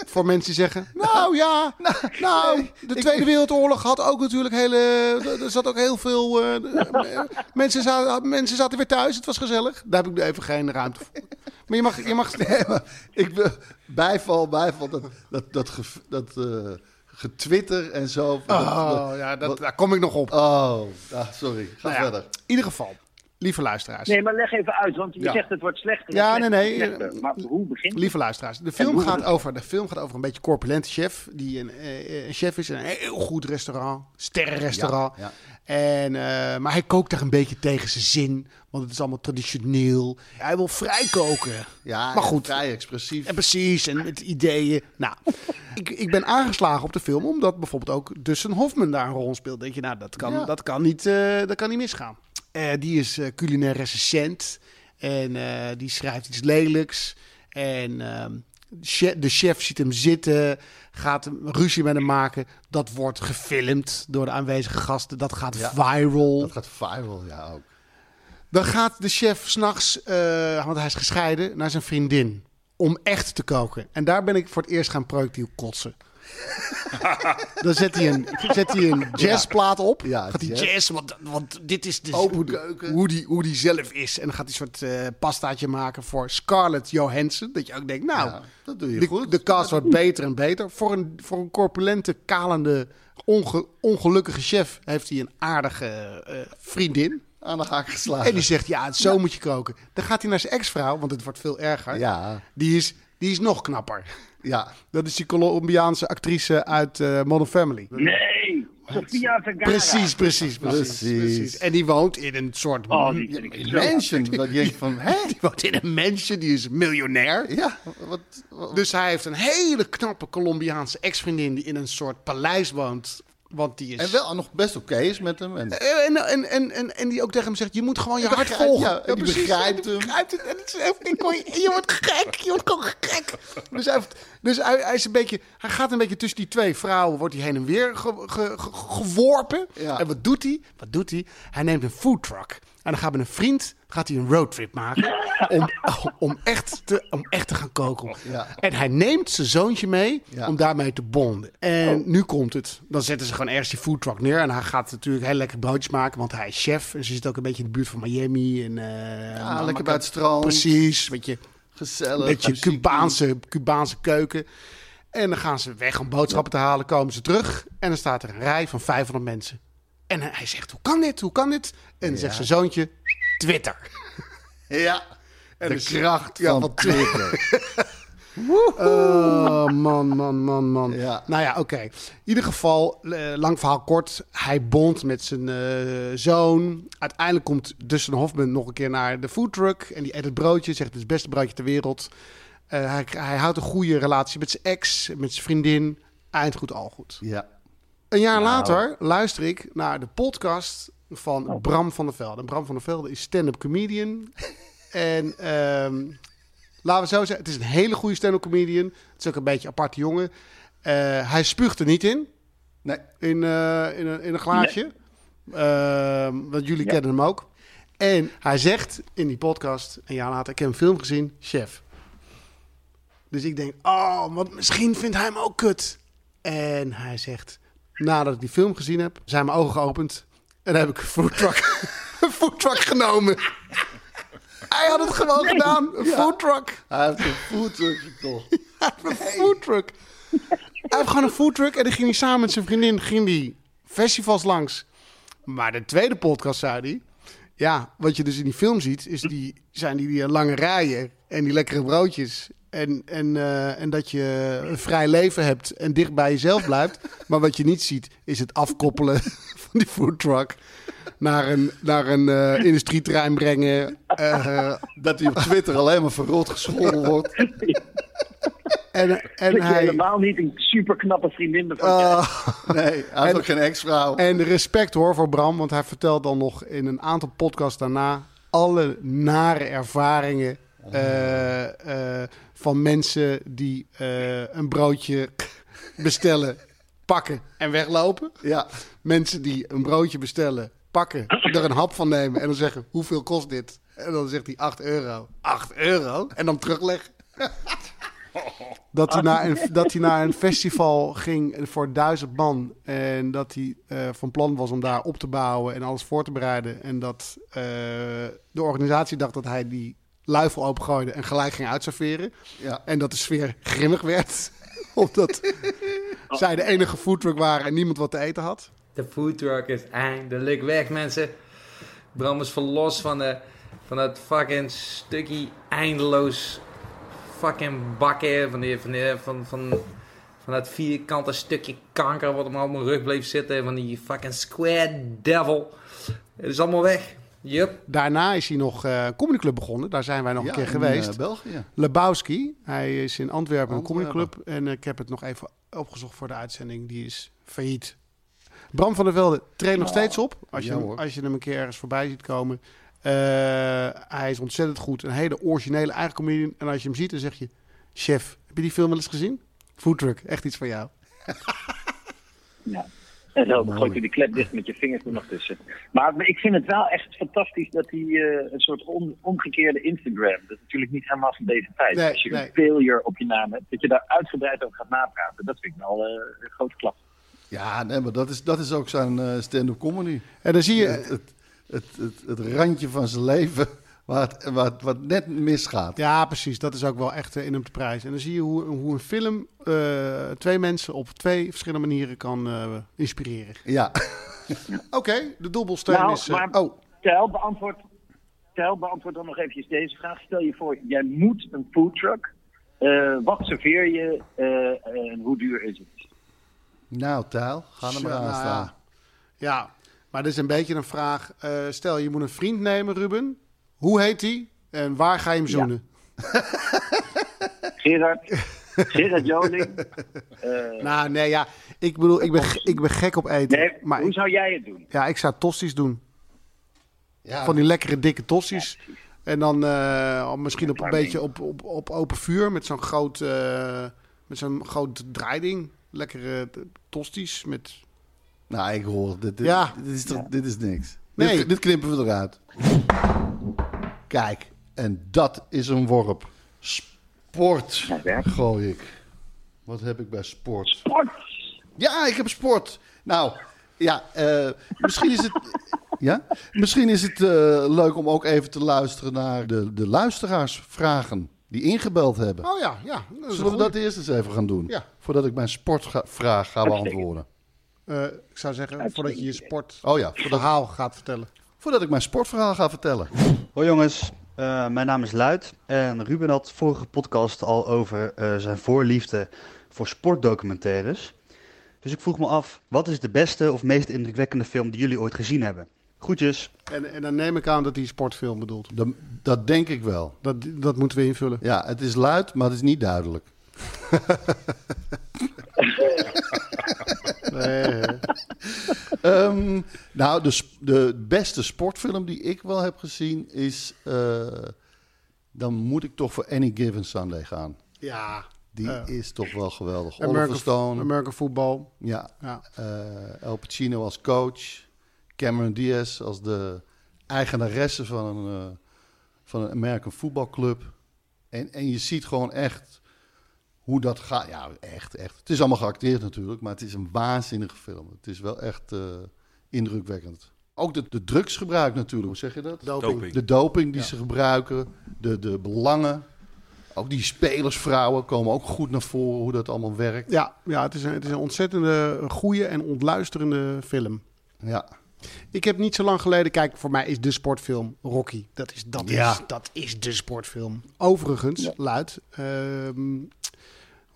[0.05, 0.87] voor mensen die zeggen...
[0.93, 1.75] Nou ja,
[2.19, 4.77] nou, de Tweede Wereldoorlog had ook natuurlijk hele...
[5.41, 6.43] Er zat ook heel veel...
[6.43, 7.21] eh,
[7.53, 9.83] mensen, zaten, mensen zaten weer thuis, het was gezellig.
[9.85, 11.23] Daar heb ik nu even geen ruimte voor.
[11.67, 12.07] Maar je mag...
[12.07, 13.31] Je mag Nee, maar ik
[13.85, 15.69] bijval, bijval, dat, dat, dat,
[16.09, 16.71] dat eh,
[17.19, 18.41] getwitter en zo.
[18.47, 20.31] Oh, dat- ja, dat, wat- daar kom ik nog op.
[20.33, 20.81] oh,
[21.13, 21.69] ah, sorry.
[21.77, 22.21] Ga Nou ja, verder.
[22.21, 22.95] in ieder geval,
[23.39, 24.07] lieve luisteraars.
[24.07, 25.31] Nee, maar leg even uit, want je Ja.
[25.31, 26.13] zegt het wordt slechter.
[26.15, 26.87] Ja, slechter, nee, nee.
[26.87, 27.21] slechter.
[27.21, 28.01] Maar hoe begint het?
[28.01, 31.27] Lieve luisteraars, de film, gaat over, de film gaat over een beetje corpulente chef.
[31.31, 35.13] Die een, eh, een chef is in een heel goed restaurant, sterrenrestaurant.
[35.17, 35.31] Ja,
[35.63, 39.19] En, eh, maar hij kookt daar een beetje tegen zijn zin, want het is allemaal
[39.19, 40.17] traditioneel.
[40.37, 41.65] Hij wil vrij koken.
[41.83, 42.45] Ja, maar goed.
[42.45, 43.25] Vrij expressief.
[43.25, 44.81] En precies, en met ideeën.
[44.97, 45.13] Nou,
[45.75, 49.35] ik, ik ben aangeslagen op de film omdat bijvoorbeeld ook Dustin Hoffman daar een rol
[49.35, 49.59] speelt.
[49.59, 50.45] Denk je, nou, dat kan, Ja.
[50.45, 52.17] dat kan, niet, eh, dat kan niet misgaan.
[52.51, 54.59] Eh, die is eh, culinair recensent
[54.97, 57.15] en eh, die schrijft iets lelijks.
[57.49, 58.31] En ehm,
[59.19, 60.59] de chef ziet hem zitten,
[60.91, 62.45] gaat hem ruzie met hem maken.
[62.69, 65.17] Dat wordt gefilmd door de aanwezige gasten.
[65.17, 65.71] Dat gaat Ja.
[65.73, 66.39] viral.
[66.39, 67.61] Dat gaat viral, ja ook.
[68.51, 72.43] Dan gaat de chef s'nachts, eh want hij is gescheiden, naar zijn vriendin.
[72.75, 73.87] Om echt te koken.
[73.91, 75.95] En daar ben ik voor het eerst gaan projectiel kotsen.
[77.63, 80.01] dan zet hij een, zet hij een jazzplaat op.
[80.05, 80.63] Ja, gaat hij jazz.
[80.73, 82.91] jazz, want, want dit is de, Open hoe, die- keuken.
[82.91, 84.19] hoe, die, hoe die zelf is.
[84.19, 87.49] En dan gaat hij een soort eh pastaatje maken voor Scarlett Johansson.
[87.53, 89.31] Dat je ook denkt, nou, Ja, dat doe je de, goed.
[89.31, 90.69] de cast wordt beter en beter.
[90.71, 92.87] Voor een, voor een corpulente, kalende,
[93.25, 95.85] onge- ongelukkige chef heeft hij een aardige
[96.27, 97.21] eh, vriendin.
[97.41, 98.25] Aan de haak geslagen.
[98.25, 99.75] En die zegt, ja, zo moet je koken.
[99.93, 101.97] Dan gaat hij naar zijn ex-vrouw, want het wordt veel erger.
[101.99, 104.03] Ja, Die, is, die is nog knapper.
[104.41, 104.71] ja.
[104.91, 107.87] Dat is die Colombiaanse actrice uit eh Modern Family.
[107.89, 109.69] Nee, Sofia Vergara.
[109.71, 111.57] Precies, precies, precies.
[111.57, 112.87] En die woont in een soort...
[112.87, 113.11] Oh,
[113.71, 114.23] mansion.
[114.23, 115.15] Dat je van, hè?
[115.27, 117.55] Die woont in een mansion, die is miljonair.
[117.55, 117.77] Ja,
[118.07, 118.19] wat...
[118.49, 121.55] wat- Dus hij heeft een hele knappe Colombiaanse ex-vriendin...
[121.55, 123.21] die in een soort paleis woont.
[123.49, 123.99] Want die is...
[123.99, 125.57] En wel nog best oké is met hem.
[125.57, 128.27] En, En, en, en, en, en die ook tegen hem zegt: Je moet gewoon je
[128.27, 128.89] hart volgen.
[128.89, 129.97] ja, die begrijpt hem.
[129.97, 130.41] begrijpt het.
[130.41, 132.35] En het is echt- ik kon- je wordt gek.
[132.35, 133.33] Je wordt gewoon gek.
[133.71, 133.99] Dus, hij,
[134.41, 137.17] dus hij, hij, is een beetje, hij gaat een beetje tussen die twee vrouwen.
[137.19, 139.67] Wordt hij heen en weer ge- ge- ge- geworpen.
[139.73, 139.99] Ja.
[139.99, 140.61] En wat doet hij?
[140.77, 141.25] Wat doet hij?
[141.51, 142.59] Hij neemt een foodtruck.
[142.89, 145.13] En dan gaat met een vriend gaat hij een roadtrip maken.
[145.57, 145.69] om,
[146.19, 148.15] om, echt te, om echt te gaan koken.
[148.31, 148.47] Ja.
[148.59, 150.47] En hij neemt zijn zoontje mee Ja.
[150.47, 151.51] om daarmee te bonden.
[151.59, 152.81] En nu komt het.
[152.87, 154.39] Dan zetten ze gewoon ergens die foodtruck neer.
[154.39, 156.93] En hij gaat natuurlijk heel lekker broodjes maken, want hij is chef.
[156.93, 158.65] En ze zit ook een beetje in de buurt van Miami.
[158.65, 160.41] En, eh, ja, maar- lekker bij het strand.
[160.41, 161.37] Precies, weet je,
[161.69, 162.25] Gezellig.
[162.25, 162.59] beetje.
[162.59, 164.45] Cubaanse, Cubaanse keuken.
[165.11, 167.65] En dan gaan ze weg om boodschappen te halen, komen ze terug.
[167.79, 169.59] En dan staat er een rij van 500 mensen.
[170.09, 171.73] En hij zegt, hoe kan dit, hoe kan dit?
[171.99, 172.89] En dan zegt zijn zoontje,
[173.37, 173.77] Twitter.
[174.67, 175.03] Ja.
[175.57, 177.39] En de dus- kracht ja, van Twitter.
[178.77, 180.91] Oh, man, man, man, man.
[180.91, 181.23] Ja.
[181.25, 181.79] Nou ja, oké.
[181.79, 181.91] In
[182.23, 184.23] ieder geval, eh, lang verhaal kort.
[184.31, 185.55] Hij bondt met zijn eh,
[186.15, 186.87] zoon.
[186.99, 189.81] Uiteindelijk komt Dustin Hoffman nog een keer naar de foodtruck.
[189.81, 190.73] En die eet het broodje.
[190.73, 192.07] Zegt, het is het beste broodje ter wereld.
[192.67, 195.99] Eh, hij, hij houdt een goede relatie met zijn ex, met zijn vriendin.
[196.29, 197.17] Eind goed, al goed.
[197.21, 197.47] ja.
[198.09, 202.39] Een jaar later luister ik naar de podcast van Bram van der Velde.
[202.39, 204.33] En Bram van der Velde is stand-up comedian.
[204.91, 206.05] en ehm,
[206.81, 208.85] laten we zo zeggen, het is een hele goede stand-up comedian.
[208.85, 210.31] Het is ook een beetje een aparte jongen.
[210.81, 212.27] Eh, hij spuugt er niet in,
[212.81, 212.97] Nee.
[213.19, 214.91] in, eh, in, een, in een glaasje.
[215.53, 216.91] Ehm, want jullie Ja.
[216.91, 217.49] kennen hem ook.
[217.97, 221.81] En hij zegt in die podcast, een jaar later, ik heb een film gezien, chef.
[223.29, 225.99] Dus ik denk, oh, want misschien vindt hij hem ook kut.
[226.41, 227.59] En hij zegt,
[227.99, 230.25] nadat ik die film gezien heb, zijn mijn ogen geopend.
[230.63, 231.87] En dan heb ik een foodtruck,
[232.21, 233.37] een foodtruck genomen.
[234.69, 236.83] Hij had het gewoon gedaan, een foodtruck.
[236.87, 238.43] Hij heeft een foodtruckje toch.
[238.79, 239.91] Hij heeft een foodtruck.
[240.29, 243.57] Hij heeft gewoon een foodtruck en dan ging hij samen met zijn vriendin ging die
[243.85, 244.85] festivals langs.
[245.43, 247.01] Maar de tweede podcast zei hij...
[247.59, 251.11] Ja, wat je dus in die film ziet, is die, zijn die, die lange rijen
[251.27, 252.49] en die lekkere broodjes.
[252.69, 256.99] En, en, eh, en dat je een vrij leven hebt en dicht bij jezelf blijft.
[257.27, 259.21] Maar wat je niet ziet, is het afkoppelen
[259.63, 260.55] van die foodtruck
[261.17, 263.97] naar een, naar een eh, industrieterrein brengen.
[264.07, 267.35] Eh, Dat hij op Twitter alleen maar verrot gescholden wordt.
[268.91, 269.79] En, en dat je hij...
[269.79, 272.17] helemaal niet een super knappe vriendin ervan krijgt.
[272.17, 274.15] Oh, nee, hij heeft En- ook geen ex-vrouw.
[274.15, 278.23] En respect hoor voor Bram, want hij vertelt dan nog in een aantal podcasts daarna
[278.49, 280.57] alle nare ervaringen
[280.91, 285.29] eh, eh, van mensen die eh, een broodje
[286.03, 286.57] bestellen,
[287.05, 288.31] pakken en weglopen.
[288.41, 288.67] Ja,
[289.01, 293.23] Mensen die een broodje bestellen, pakken, er een hap van nemen en dan zeggen hoeveel
[293.23, 293.79] kost dit?
[293.95, 295.27] En dan zegt hij 8 euro.
[295.41, 296.27] 8 euro?
[296.35, 297.13] En dan terugleggen.
[298.91, 302.73] Dat hij, naar een, dat hij naar een festival ging voor duizend man.
[302.83, 306.23] En dat hij eh, van plan was om daar op te bouwen en alles voor
[306.23, 306.83] te bereiden.
[306.83, 307.63] En dat eh,
[308.51, 312.33] de organisatie dacht dat hij die luifel opengooide en gelijk ging uitserveren.
[312.57, 312.81] ja.
[312.85, 314.51] En dat de sfeer grimmig werd.
[314.93, 315.53] Omdat
[316.29, 318.69] zij de enige foodtruck waren en niemand wat te eten had.
[318.93, 321.29] De foodtruck is eindelijk weg, mensen.
[322.11, 323.37] Bram is verlost van, de,
[323.85, 326.59] van dat fucking stukje eindeloos
[327.39, 328.51] fucking bakken.
[328.51, 329.69] Van, die, van, die, van, van,
[330.43, 333.63] van dat vierkante stukje kanker wat hem op mijn rug bleef zitten.
[333.63, 335.73] Van die fucking square devil.
[336.35, 337.15] Het is allemaal weg.
[337.41, 337.79] Yup.
[337.85, 339.89] Daarna is hij nog eh Comedy Club begonnen.
[339.89, 341.09] Daar zijn wij nog Ja, een keer in, geweest.
[341.09, 341.63] eh, België.
[341.73, 342.57] Lebowski.
[342.63, 344.35] Hij is in Antwerpen een comedyclub.
[344.45, 346.87] En ik heb het nog even opgezocht voor de uitzending.
[346.87, 347.97] Die is failliet.
[348.71, 350.37] Bram van der Velde treedt nog steeds op.
[350.49, 350.97] Als je, Ja, hem, hoor.
[350.97, 352.61] als je hem een keer ergens voorbij ziet komen.
[353.01, 355.03] Eh, hij is ontzettend goed.
[355.03, 356.53] Een hele originele eigen comedian.
[356.57, 357.49] En als je hem ziet, dan zeg je...
[357.93, 359.41] Chef, heb je die film wel eens gezien?
[359.75, 360.87] Foodtruck, echt iets van jou.
[362.63, 362.85] Ja.
[363.33, 365.57] En zo gooit je de klep dicht met je vingers er nog tussen.
[365.91, 370.39] Maar ik vind het wel echt fantastisch dat hij eh, een soort on- omgekeerde Instagram.
[370.47, 371.95] Dat is natuurlijk niet helemaal van deze tijd.
[371.95, 372.41] Nee, Als je nee.
[372.45, 375.45] een failure op je naam hebt, dat je daar uitgebreid over gaat napraten.
[375.45, 376.95] Dat vind ik wel eh, een grote klap.
[377.47, 380.19] Ja, nee, maar dat is, dat is ook zijn eh, stand-up comedy.
[380.41, 380.87] En dan zie je...
[380.87, 381.33] Het, het,
[381.71, 383.67] het, het, het randje van zijn leven
[384.05, 385.97] waar het, waar het, wat net misgaat.
[385.97, 386.59] Ja, precies.
[386.59, 388.05] Dat is ook wel echt eh, in hem te prijzen.
[388.05, 392.17] En dan zie je hoe, hoe een film eh, twee mensen op twee verschillende manieren
[392.17, 393.55] kan eh, inspireren.
[393.63, 393.91] Ja,
[394.99, 396.27] Oké, de dobbelsteen Nou, is...
[396.27, 397.77] maar- oh, Tel, beantwoord,
[398.53, 400.21] Tel, beantwoord dan nog eventjes deze vraag.
[400.21, 402.33] Stel je voor, jij moet een foodtruck.
[402.77, 406.07] Eh wat serveer je eh, en hoe duur is het?
[406.87, 408.73] nou Tijl, ga er maar aan nou staan.
[409.37, 409.69] ja.
[410.11, 411.33] Ja, maar dit is een beetje een vraag.
[411.39, 413.37] Eh, stel, je moet een vriend nemen, Ruben.
[413.75, 415.87] Hoe heet hij en waar ga je hem zoenen?
[417.75, 418.19] Gerard,
[418.75, 419.85] Gerard Joling.
[420.39, 421.47] Eh, Nou, nee, ja.
[421.79, 423.59] Ik bedoel, ik ben, ik ben gek op eten.
[423.59, 424.85] nee, maar hoe ik, zou jij het doen?
[424.89, 426.01] ja, ik zou tosti's doen.
[427.21, 428.79] Ja, Van die lekkere dikke tosti's.
[429.23, 433.19] En dan eh, misschien op een beetje op, op, op open vuur met zo'n groot,
[434.27, 435.71] met zo'n groot draaiding.
[435.91, 436.57] Lekkere t-
[436.89, 437.73] tosti's met...
[438.49, 439.73] Nou, ik hoor, dit, dit, Ja.
[439.83, 440.97] dit, is, toch, dit is niks.
[441.13, 441.37] Nee.
[441.37, 442.39] Dit, dit knippen we eruit.
[444.07, 446.27] Kijk, en dat is een worp.
[446.59, 447.91] Sport
[448.23, 448.93] gooi ik.
[449.63, 450.67] Wat heb ik bij sport?
[450.67, 451.09] Sport!
[451.75, 452.79] Ja, ik heb sport.
[453.03, 453.31] Nou,
[453.77, 455.31] ja, eh, misschien is het...
[455.99, 456.25] Ja?
[456.51, 461.61] Misschien is het eh, leuk om ook even te luisteren naar de, de luisteraarsvragen die
[461.61, 462.45] ingebeld hebben.
[462.45, 463.03] Oh ja, ja.
[463.29, 464.65] Zullen we dat eerst eens even gaan doen?
[464.67, 464.85] Ja.
[464.99, 467.25] Voordat ik mijn sportvraag ga beantwoorden.
[467.89, 471.27] Eh, ik zou zeggen, voordat je je sport Oh ja, voordat, verhaal gaat vertellen.
[471.57, 473.07] voordat ik mijn sportverhaal ga vertellen.
[473.53, 478.37] Hoi jongens, Eh, mijn naam is Luid en Ruben had vorige podcast al over eh,
[478.37, 479.27] zijn voorliefde
[479.69, 481.13] voor sportdocumentaires.
[481.79, 484.99] Dus ik vroeg me af, wat is de beste of meest indrukwekkende film die jullie
[484.99, 485.67] ooit gezien hebben?
[485.99, 486.51] Groetjes.
[486.71, 488.77] En, en dan neem ik aan dat hij sportfilm bedoelt.
[488.77, 488.87] Dat,
[489.21, 490.15] dat denk ik wel.
[490.21, 491.37] Dat, dat moeten we invullen.
[491.41, 493.25] Ja, het is luid, maar het is niet duidelijk.
[497.45, 497.81] Nee,
[499.01, 503.73] Ehm, nou, de, de beste sportfilm die ik wel heb gezien is...
[503.83, 504.27] eh,
[505.31, 507.57] dan moet ik toch voor Any Given Sunday gaan.
[507.79, 508.25] ja.
[508.51, 509.93] Die Eh, is toch wel geweldig.
[509.93, 511.65] Oliver American, Stone, American football.
[511.77, 512.41] ja, Ja.
[512.55, 514.41] eh El Pacino als coach.
[515.15, 516.61] Cameron Diaz als de
[517.05, 518.57] eigenaresse van een, eh,
[519.23, 520.63] van een American voetbalclub.
[521.29, 522.81] En, en je ziet gewoon echt
[523.69, 524.27] hoe dat gaat.
[524.27, 525.17] Ja, echt, echt.
[525.19, 527.87] Het is allemaal geacteerd natuurlijk, maar het is een waanzinnige film.
[527.97, 528.79] Het is wel echt eh,
[529.49, 530.31] indrukwekkend.
[530.53, 532.63] Ook de, de drugsgebruik natuurlijk, hoe zeg je dat?
[532.63, 533.13] Doping.
[533.13, 534.67] De doping die ze gebruiken,
[534.99, 536.03] de, de belangen.
[536.73, 540.11] Ook die spelersvrouwen komen ook goed naar voren hoe dat allemaal werkt.
[540.11, 544.01] Ja, ja het, is een, het is een ontzettende goede en ontluisterende film.
[544.39, 544.67] Ja,
[545.31, 548.25] Ik heb niet zo lang geleden, kijk, voor mij is de sportfilm Rocky.
[548.33, 549.11] Dat is, dat Ja.
[549.11, 550.61] is, dat is de sportfilm.
[550.77, 551.99] Overigens, luid.
[552.09, 552.97] ehm,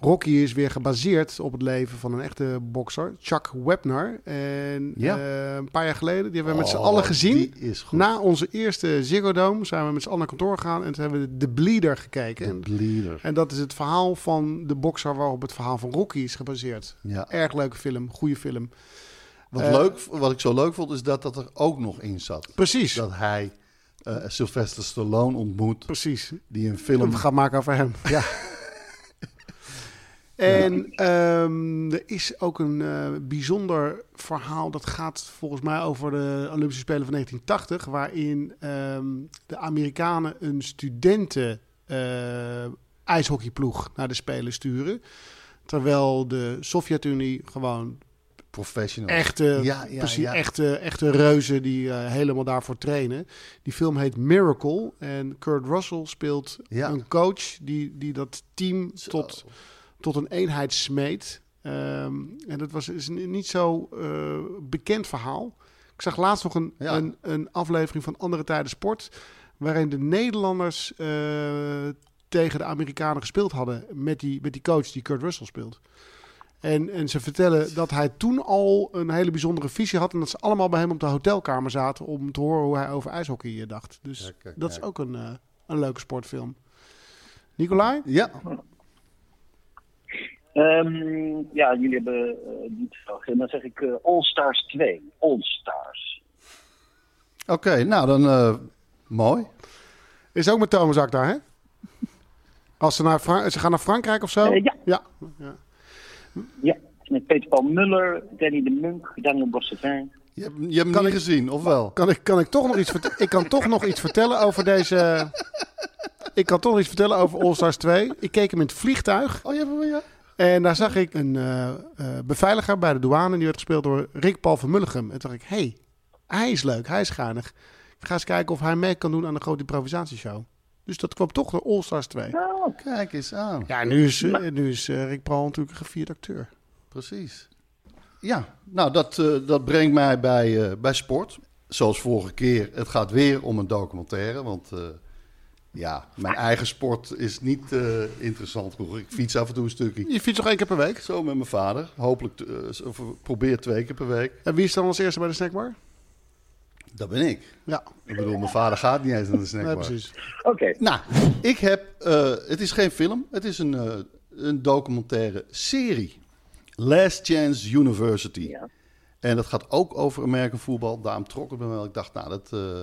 [0.03, 4.19] Rocky is weer gebaseerd op het leven van een echte bokser, Chuck Webner.
[4.23, 5.17] En Ja.
[5.17, 7.53] eh, een paar jaar geleden, die hebben we met z'n Oh, allen gezien.
[7.91, 11.01] Na onze eerste Ziggo Dome zijn we met z'n allen naar kantoor gegaan en toen
[11.03, 12.45] hebben we The Bleeder gekeken.
[12.45, 13.19] De En- Bleeder.
[13.21, 16.95] En dat is het verhaal van de bokser waarop het verhaal van Rocky is gebaseerd.
[17.01, 17.29] Ja.
[17.29, 18.69] Erg leuke film, goede film.
[19.49, 22.19] Wat, Eh, leuk, wat ik zo leuk vond, is dat dat er ook nog in
[22.19, 22.47] zat.
[22.55, 23.51] Precies, Dat hij
[24.01, 26.31] eh, Sylvester Stallone ontmoet, precies.
[26.47, 27.11] die een film...
[27.11, 27.91] We gaan maken over hem.
[28.09, 28.23] Ja.
[30.43, 34.71] En ehm, er is ook een eh, bijzonder verhaal.
[34.71, 37.85] Dat gaat volgens mij over de Olympische Spelen van 1980.
[37.85, 39.05] Waarin ehm,
[39.45, 42.65] de Amerikanen een studenten eh,
[43.03, 45.01] ijshockeyploeg naar de Spelen sturen.
[45.65, 47.97] Terwijl de Sovjet-Unie gewoon
[48.53, 49.15] Professional.
[49.15, 50.33] echte, Ja, ja, precies, ja.
[50.33, 53.27] echte, echte reuzen die eh, helemaal daarvoor trainen.
[53.61, 54.93] Die film heet Miracle.
[54.97, 59.09] En Kurt Russell speelt een coach die, die dat team Zo.
[59.09, 59.45] tot,
[60.03, 61.41] tot een eenheid smeet.
[61.61, 62.15] Ehm,
[62.47, 65.55] en dat was is een niet zo eh, bekend verhaal.
[65.93, 66.95] Ik zag laatst nog een, Ja.
[66.97, 69.21] een, een aflevering van Andere Tijden Sport...
[69.57, 71.07] waarin de Nederlanders eh,
[72.27, 73.85] tegen de Amerikanen gespeeld hadden...
[73.91, 75.79] Met die, met die coach die Kurt Russell speelt.
[76.59, 80.13] En, en ze vertellen dat hij toen al een hele bijzondere visie had...
[80.13, 82.05] en dat ze allemaal bij hem op de hotelkamer zaten...
[82.05, 83.99] om te horen hoe hij over ijshockey eh, dacht.
[84.01, 85.13] Dus kijk, dat is ook een,
[85.67, 86.55] een leuke sportfilm.
[87.55, 88.01] Nicolai?
[88.05, 88.31] Ja,
[90.53, 93.37] Ehm, ja, jullie hebben eh niet veel gezien.
[93.39, 95.11] Dan zeg ik eh, All Stars 2.
[95.19, 96.21] All Stars.
[97.47, 97.83] oké.
[97.83, 98.53] nou, dan eh,
[99.07, 99.47] mooi.
[100.33, 101.35] Is ook met Thomas Ak daar, hè?
[102.77, 104.53] Als ze, naar Fra- ze gaan naar Frankrijk of zo?
[104.55, 104.73] Ja.
[104.85, 105.01] ja.
[106.61, 106.75] Ja,
[107.07, 110.11] met Peter Paul Muller, Danny de Munk, Daniel Bossevin.
[110.33, 111.91] Je, hebt- je hebt hem Kan niet ik- gezien, of wel?
[111.91, 115.27] Kan ik, kan ik, toch nog iets ik kan toch nog iets vertellen over deze...
[116.33, 118.11] Ik kan toch nog iets vertellen over All Stars 2.
[118.19, 119.45] Ik keek hem in het vliegtuig.
[119.45, 120.01] Oh, je hebt hem, ja.
[120.35, 121.75] En daar zag ik een eh, eh,
[122.25, 123.35] beveiliger bij de douane.
[123.35, 125.11] Die werd gespeeld door Rick Paul van Mulligem.
[125.11, 125.77] En toen dacht ik, hé, hey,
[126.27, 127.53] hij is leuk, hij is geinig.
[127.99, 130.43] Ik ga eens kijken of hij mee kan doen aan de grote improvisatieshow.
[130.83, 132.33] Dus dat kwam toch door All Stars 2.
[132.33, 133.63] Oh, kijk eens aan.
[133.67, 136.49] Ja, en nu is, eh, nu is Rick Paul natuurlijk een gevierd acteur.
[136.89, 137.49] Precies.
[138.23, 141.39] Ja, nou, dat, eh, dat brengt mij bij, eh, bij sport.
[141.67, 144.43] Zoals vorige keer, het gaat weer om een documentaire.
[144.43, 144.79] Want eh,
[145.73, 148.97] ja, mijn eigen sport is niet eh, interessant genoeg.
[148.97, 150.05] Ik fiets af en toe een stukje.
[150.11, 150.99] Je fietst nog één keer per week.
[150.99, 151.89] Zo met mijn vader.
[151.95, 154.31] Hopelijk, eh, of probeer twee keer per week.
[154.43, 155.73] En wie is dan als eerste bij de snackbar?
[156.95, 157.39] Dat ben ik.
[157.63, 159.75] Ja, Ik bedoel, mijn vader gaat niet eens naar de nee, snackbar.
[159.75, 160.11] precies.
[160.43, 160.73] Oké.
[160.79, 160.99] Nou,
[161.41, 161.83] ik heb.
[162.01, 163.93] eh, het is geen film, het is een, eh,
[164.35, 166.21] een documentaire serie.
[166.75, 168.47] Last Chance University.
[168.47, 168.69] Ja.
[169.19, 171.01] En dat gaat ook over American voetbal.
[171.01, 171.85] Daarom trok het me wel.
[171.85, 172.81] Ik dacht, nou, dat, eh,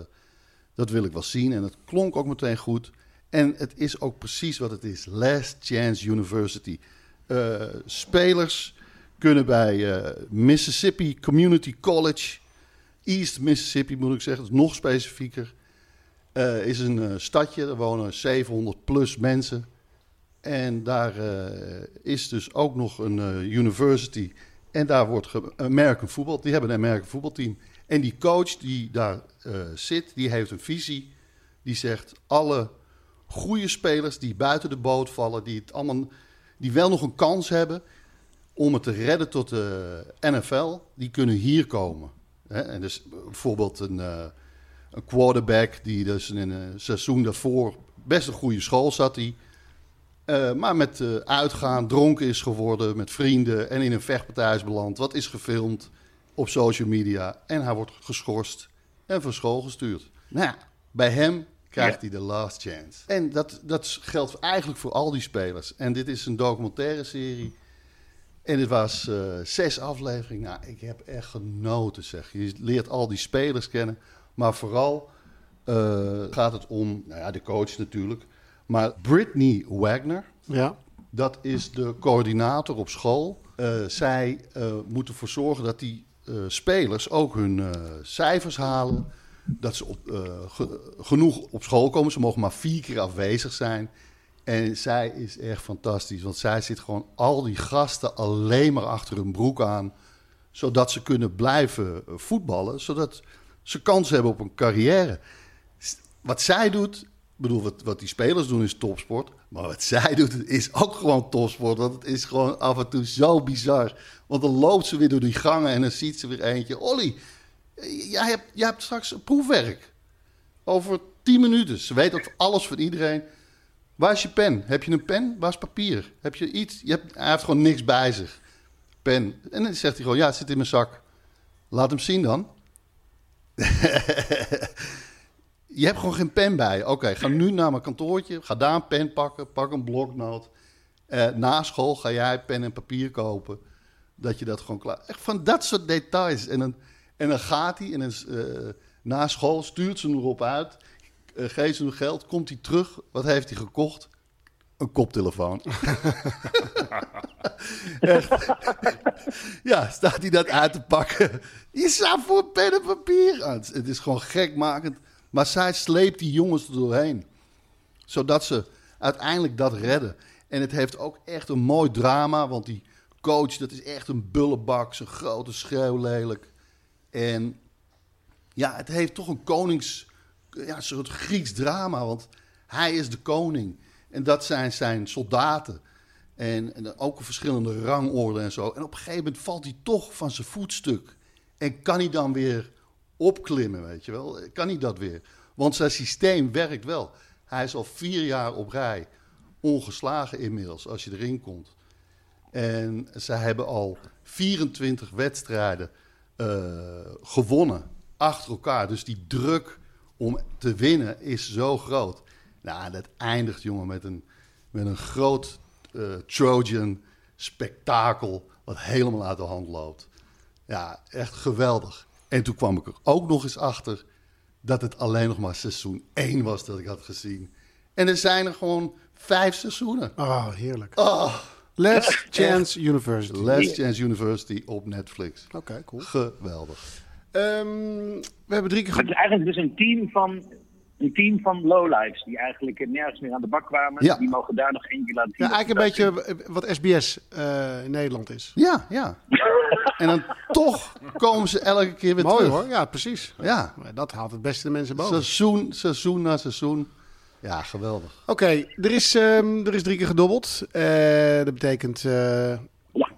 [0.81, 1.53] dat wil ik wel zien.
[1.53, 2.91] En het klonk ook meteen goed.
[3.29, 5.07] En het is ook precies wat het is.
[5.07, 6.79] Last Chance University.
[7.27, 8.75] Eh, spelers
[9.19, 12.39] kunnen bij eh, Mississippi Community College,
[13.05, 15.55] East Mississippi moet ik zeggen, is nog specifieker.
[16.33, 19.65] Eh, is een stadje, er wonen 700 plus mensen.
[20.41, 21.15] En daar
[22.03, 23.19] is dus ook nog een
[23.53, 24.33] university.
[24.71, 26.41] En daar wordt American voetbal.
[26.41, 27.57] Die hebben een American voetbalteam.
[27.91, 31.13] En die coach die daar eh, zit, die heeft een visie.
[31.63, 32.71] Die zegt: alle
[33.27, 36.09] goede spelers die buiten de boot vallen, die, het allemaal,
[36.57, 37.83] die wel nog een kans hebben
[38.53, 42.11] om het te redden tot de NFL, die kunnen hier komen.
[42.49, 42.61] Hè?
[42.61, 44.25] En dus bijvoorbeeld een, eh,
[44.91, 49.15] een quarterback die dus in een seizoen daarvoor best een goede school zat.
[49.15, 49.37] Die,
[50.25, 54.99] eh, maar met uitgaan dronken is geworden met vrienden en in een vechtpartij is beland.
[54.99, 55.91] Wat is gefilmd
[56.35, 58.69] op social media en hij wordt geschorst
[59.07, 60.11] en van school gestuurd.
[60.29, 60.57] Nou ja,
[60.91, 63.03] bij hem krijgt hij de last chance.
[63.07, 65.77] En dat, dat geldt eigenlijk voor al die spelers.
[65.77, 67.55] En dit is een documentaire serie.
[68.43, 70.51] En dit was eh, zes afleveringen.
[70.51, 72.33] Nou, ik heb echt genoten, zeg.
[72.33, 73.99] Je leert al die spelers kennen.
[74.35, 75.09] Maar vooral
[75.65, 78.27] eh, gaat het om, nou ja, de coach natuurlijk.
[78.67, 80.79] Maar Brittany Wagner, Ja.
[81.11, 83.41] dat is de coördinator op school.
[83.57, 84.41] Eh, zij
[84.87, 86.07] moeten ervoor zorgen dat die
[86.47, 89.07] spelers ook hun eh, cijfers halen.
[89.45, 92.13] Dat ze op, eh, ge- genoeg op school komen.
[92.13, 93.91] Ze mogen maar vier keer afwezig zijn.
[94.45, 96.23] En zij is echt fantastisch.
[96.23, 99.93] Want zij zit gewoon al die gasten alleen maar achter hun broek aan.
[100.51, 102.81] Zodat ze kunnen blijven eh, voetballen.
[102.81, 103.23] Zodat
[103.63, 105.21] ze kans hebben op een carrière.
[106.21, 107.07] Wat zij doet,
[107.37, 109.31] bedoel, wat, wat die spelers doen is topsport.
[109.49, 111.79] Maar wat zij doet is ook gewoon topsport.
[111.79, 113.95] Want het is gewoon af en toe zo bizar.
[114.31, 116.79] Want dan loopt ze weer door die gangen en dan ziet ze weer eentje.
[116.79, 117.15] Olly,
[118.11, 119.93] jij hebt, jij hebt straks een proefwerk.
[120.65, 121.79] Over tien minuten.
[121.79, 123.23] Ze weet ook alles van iedereen.
[123.95, 124.63] Waar is je pen?
[124.67, 125.37] Heb je een pen?
[125.39, 126.13] Waar is papier?
[126.21, 126.81] Heb je iets?
[126.85, 128.41] Je hebt, hij heeft gewoon niks bij zich.
[129.03, 129.41] Pen.
[129.51, 131.03] En dan zegt hij gewoon, ja, het zit in mijn zak.
[131.69, 132.49] Laat hem zien dan.
[135.81, 136.85] je hebt gewoon geen pen bij.
[136.85, 138.43] Oké, ga nu naar mijn kantoortje.
[138.43, 139.53] Ga daar een pen pakken.
[139.53, 140.49] Pak een bloknoot.
[141.07, 143.69] Eh, na school ga jij pen en papier kopen.
[144.21, 144.99] Dat je dat gewoon klaar...
[145.07, 146.47] Echt van dat soort details.
[146.47, 146.75] En dan,
[147.17, 148.69] en dan gaat hij en dan, eh,
[149.03, 150.77] na school stuurt ze hem erop uit.
[151.35, 152.27] eh, geeft ze hem geld.
[152.27, 152.99] Komt hij terug.
[153.13, 154.09] Wat heeft hij gekocht?
[154.77, 155.63] Een koptelefoon.
[159.63, 161.41] Ja, staat hij dat uit te pakken.
[161.71, 163.49] Je staat voor pen en papier.
[163.49, 164.97] Het, is- het is gewoon gekmakend.
[165.31, 167.25] Maar zij sleept die jongens er doorheen.
[168.05, 168.65] Zodat ze
[168.99, 170.17] uiteindelijk dat redden.
[170.49, 172.49] En het heeft ook echt een mooi drama.
[172.49, 172.83] Want die
[173.21, 174.95] coach, dat is echt een bullebak.
[174.95, 176.53] Zo'n grote schreeuw lelijk.
[177.11, 177.61] En
[178.55, 180.09] ja, het heeft toch een konings...
[180.51, 182.07] Ja, een soort Grieks drama.
[182.07, 182.29] Want
[182.67, 183.81] hij is de koning.
[184.11, 185.81] En dat zijn zijn soldaten.
[186.35, 188.71] En, ook verschillende rangorde en zo.
[188.71, 191.17] En op een gegeven moment valt hij toch van zijn voetstuk.
[191.59, 192.73] En kan hij dan weer
[193.17, 194.39] opklimmen, weet je wel?
[194.53, 195.23] Kan hij dat weer?
[195.55, 197.11] Want zijn systeem werkt wel.
[197.45, 199.09] Hij is al vier jaar op rij
[199.61, 201.77] ongeslagen inmiddels, als je erin komt.
[202.51, 205.91] En ze hebben al 24 wedstrijden
[206.37, 206.47] eh,
[207.23, 208.89] gewonnen achter elkaar.
[208.89, 209.79] Dus die druk
[210.17, 212.23] om te winnen is zo groot.
[212.61, 214.25] Nou, dat eindigt, jongen, met een,
[214.71, 215.59] met een groot
[215.93, 217.01] eh, Trojan
[217.37, 218.51] spektakel...
[218.65, 220.09] wat helemaal uit de hand loopt.
[220.67, 222.09] Ja, echt geweldig.
[222.29, 224.05] En toen kwam ik er ook nog eens achter...
[224.61, 227.53] dat het alleen nog maar seizoen 1 was dat ik had gezien.
[227.95, 230.13] En er zijn er gewoon vijf seizoenen.
[230.17, 230.99] Oh, heerlijk.
[230.99, 231.35] Oh,
[231.81, 233.39] Last Chance University.
[233.39, 235.47] Last Chance University op Netflix.
[235.57, 236.03] Oké, cool.
[236.03, 237.03] Geweldig.
[237.31, 237.67] Ehm,
[238.47, 238.97] we hebben drie keer...
[238.97, 240.43] Het is eigenlijk dus een team van,
[240.99, 244.05] een team van lowlifes die eigenlijk nergens meer aan de bak kwamen.
[244.05, 244.17] Ja.
[244.17, 245.47] Die mogen daar nog één keer laten zien.
[245.47, 248.53] Ja, eigenlijk een beetje eh, wat SBS eh, in Nederland is.
[248.55, 249.17] Ja, ja.
[249.99, 252.53] en dan toch komen ze elke keer weer Mooi terug.
[252.53, 253.35] hoor, ja, precies.
[253.41, 253.75] Ja.
[253.95, 255.23] Dat haalt het beste de mensen boven.
[255.23, 256.89] Seizoen, seizoen na seizoen.
[257.41, 258.13] Ja, geweldig.
[258.27, 260.63] Oké, er, is, ehm, er is drie keer gedobbeld.
[260.71, 262.59] Eh, dat betekent eh,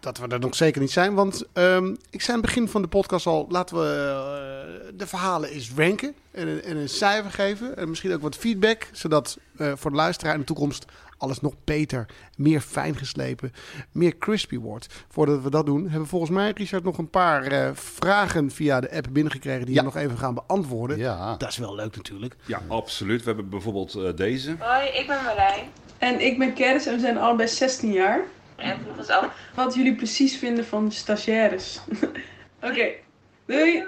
[0.00, 1.14] dat we er nog zeker niet zijn.
[1.14, 3.46] Want ehm, ik zei aan het begin van de podcast al...
[3.48, 7.76] laten we eh, de verhalen eens ranken en, en een cijfer geven.
[7.76, 8.88] En misschien ook wat feedback.
[8.92, 10.84] Zodat voor de luisteraar in de toekomst
[11.22, 12.06] alles nog beter,
[12.36, 13.52] meer fijn geslepen,
[13.92, 15.04] meer crispy wordt.
[15.08, 18.80] Voordat we dat doen, hebben we volgens mij, Richard, nog een paar eh, vragen via
[18.80, 19.66] de app binnengekregen...
[19.66, 20.98] die we nog even gaan beantwoorden.
[20.98, 21.36] Ja.
[21.36, 22.36] Dat is wel leuk natuurlijk.
[22.46, 23.20] Ja, absoluut.
[23.20, 24.56] We hebben bijvoorbeeld eh, deze.
[24.58, 25.68] Hoi, ik ben Marijn.
[25.98, 28.20] En ik ben Keris en we zijn allebei 16 jaar.
[28.56, 31.80] En vroeg ons af wat jullie precies vinden van stagiaires.
[32.68, 32.88] Oké,
[33.46, 33.84] doei!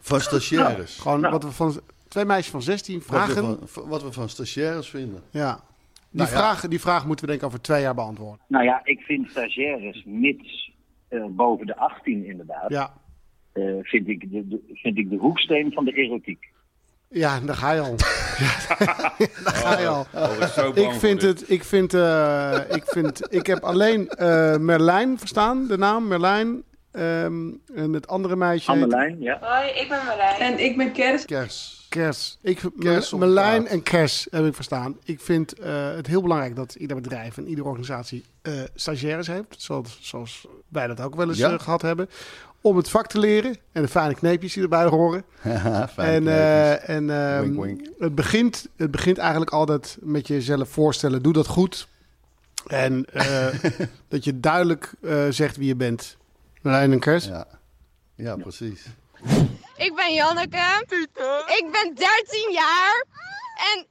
[0.00, 0.96] Van stagiaires.
[0.96, 1.80] Gewoon wat we van
[2.10, 3.58] twee meisjes van 16 Wat we vragen.
[3.68, 5.22] van, wat we van stagiaires vinden.
[5.30, 5.52] Ja.
[5.52, 6.36] Die, Nou ja.
[6.36, 8.40] vraag, die vraag moeten we denk ik over twee jaar beantwoorden.
[8.48, 10.72] Nou ja, ik vind stagiaires mits
[11.08, 12.64] eh, boven de 18 inderdaad.
[12.70, 12.92] Ja.
[13.52, 16.48] eh, vind, ik de, de- vind ik de hoeksteen van de erotiek.
[17.08, 17.94] Ja, daar ga je al.
[18.40, 18.76] Ja,
[19.44, 20.06] daar ga je al.
[20.14, 25.18] Oh, bang ik vind het, ik vind, eh, ik vind, ik heb alleen eh, Merlijn
[25.18, 26.62] verstaan, de naam Merlijn.
[26.92, 29.38] Ehm, en het andere meisje heet Annelijn, ja.
[29.40, 30.40] Hoi, ik ben Marijn.
[30.40, 31.24] En ik ben Keris.
[31.24, 31.79] Kers.
[31.90, 32.38] Kers.
[32.40, 32.76] Ik,
[33.12, 33.72] Merlijn taart.
[33.72, 34.96] en Kers heb ik verstaan.
[35.04, 39.54] Ik vind eh, het heel belangrijk dat ieder bedrijf en iedere organisatie eh, stagiaires heeft.
[39.58, 41.52] Zoals, zoals wij dat ook wel eens Ja.
[41.52, 42.08] eh, gehad hebben.
[42.60, 45.24] Om het vak te leren en de fijne kneepjes die erbij horen.
[45.96, 46.28] En
[46.86, 47.06] en
[47.40, 47.80] Wink, wink.
[47.98, 51.22] Het, begint, het begint eigenlijk altijd met jezelf voorstellen.
[51.22, 51.88] Doe dat goed.
[52.66, 53.04] En
[54.08, 54.92] dat je duidelijk
[55.30, 56.16] zegt wie je bent.
[56.62, 57.24] Merlijn en Kers.
[57.24, 57.46] Ja.
[58.14, 58.86] ja, precies.
[59.86, 60.84] Ik ben Janneke.
[61.46, 63.04] Ik ben 13 jaar.
[63.74, 63.86] En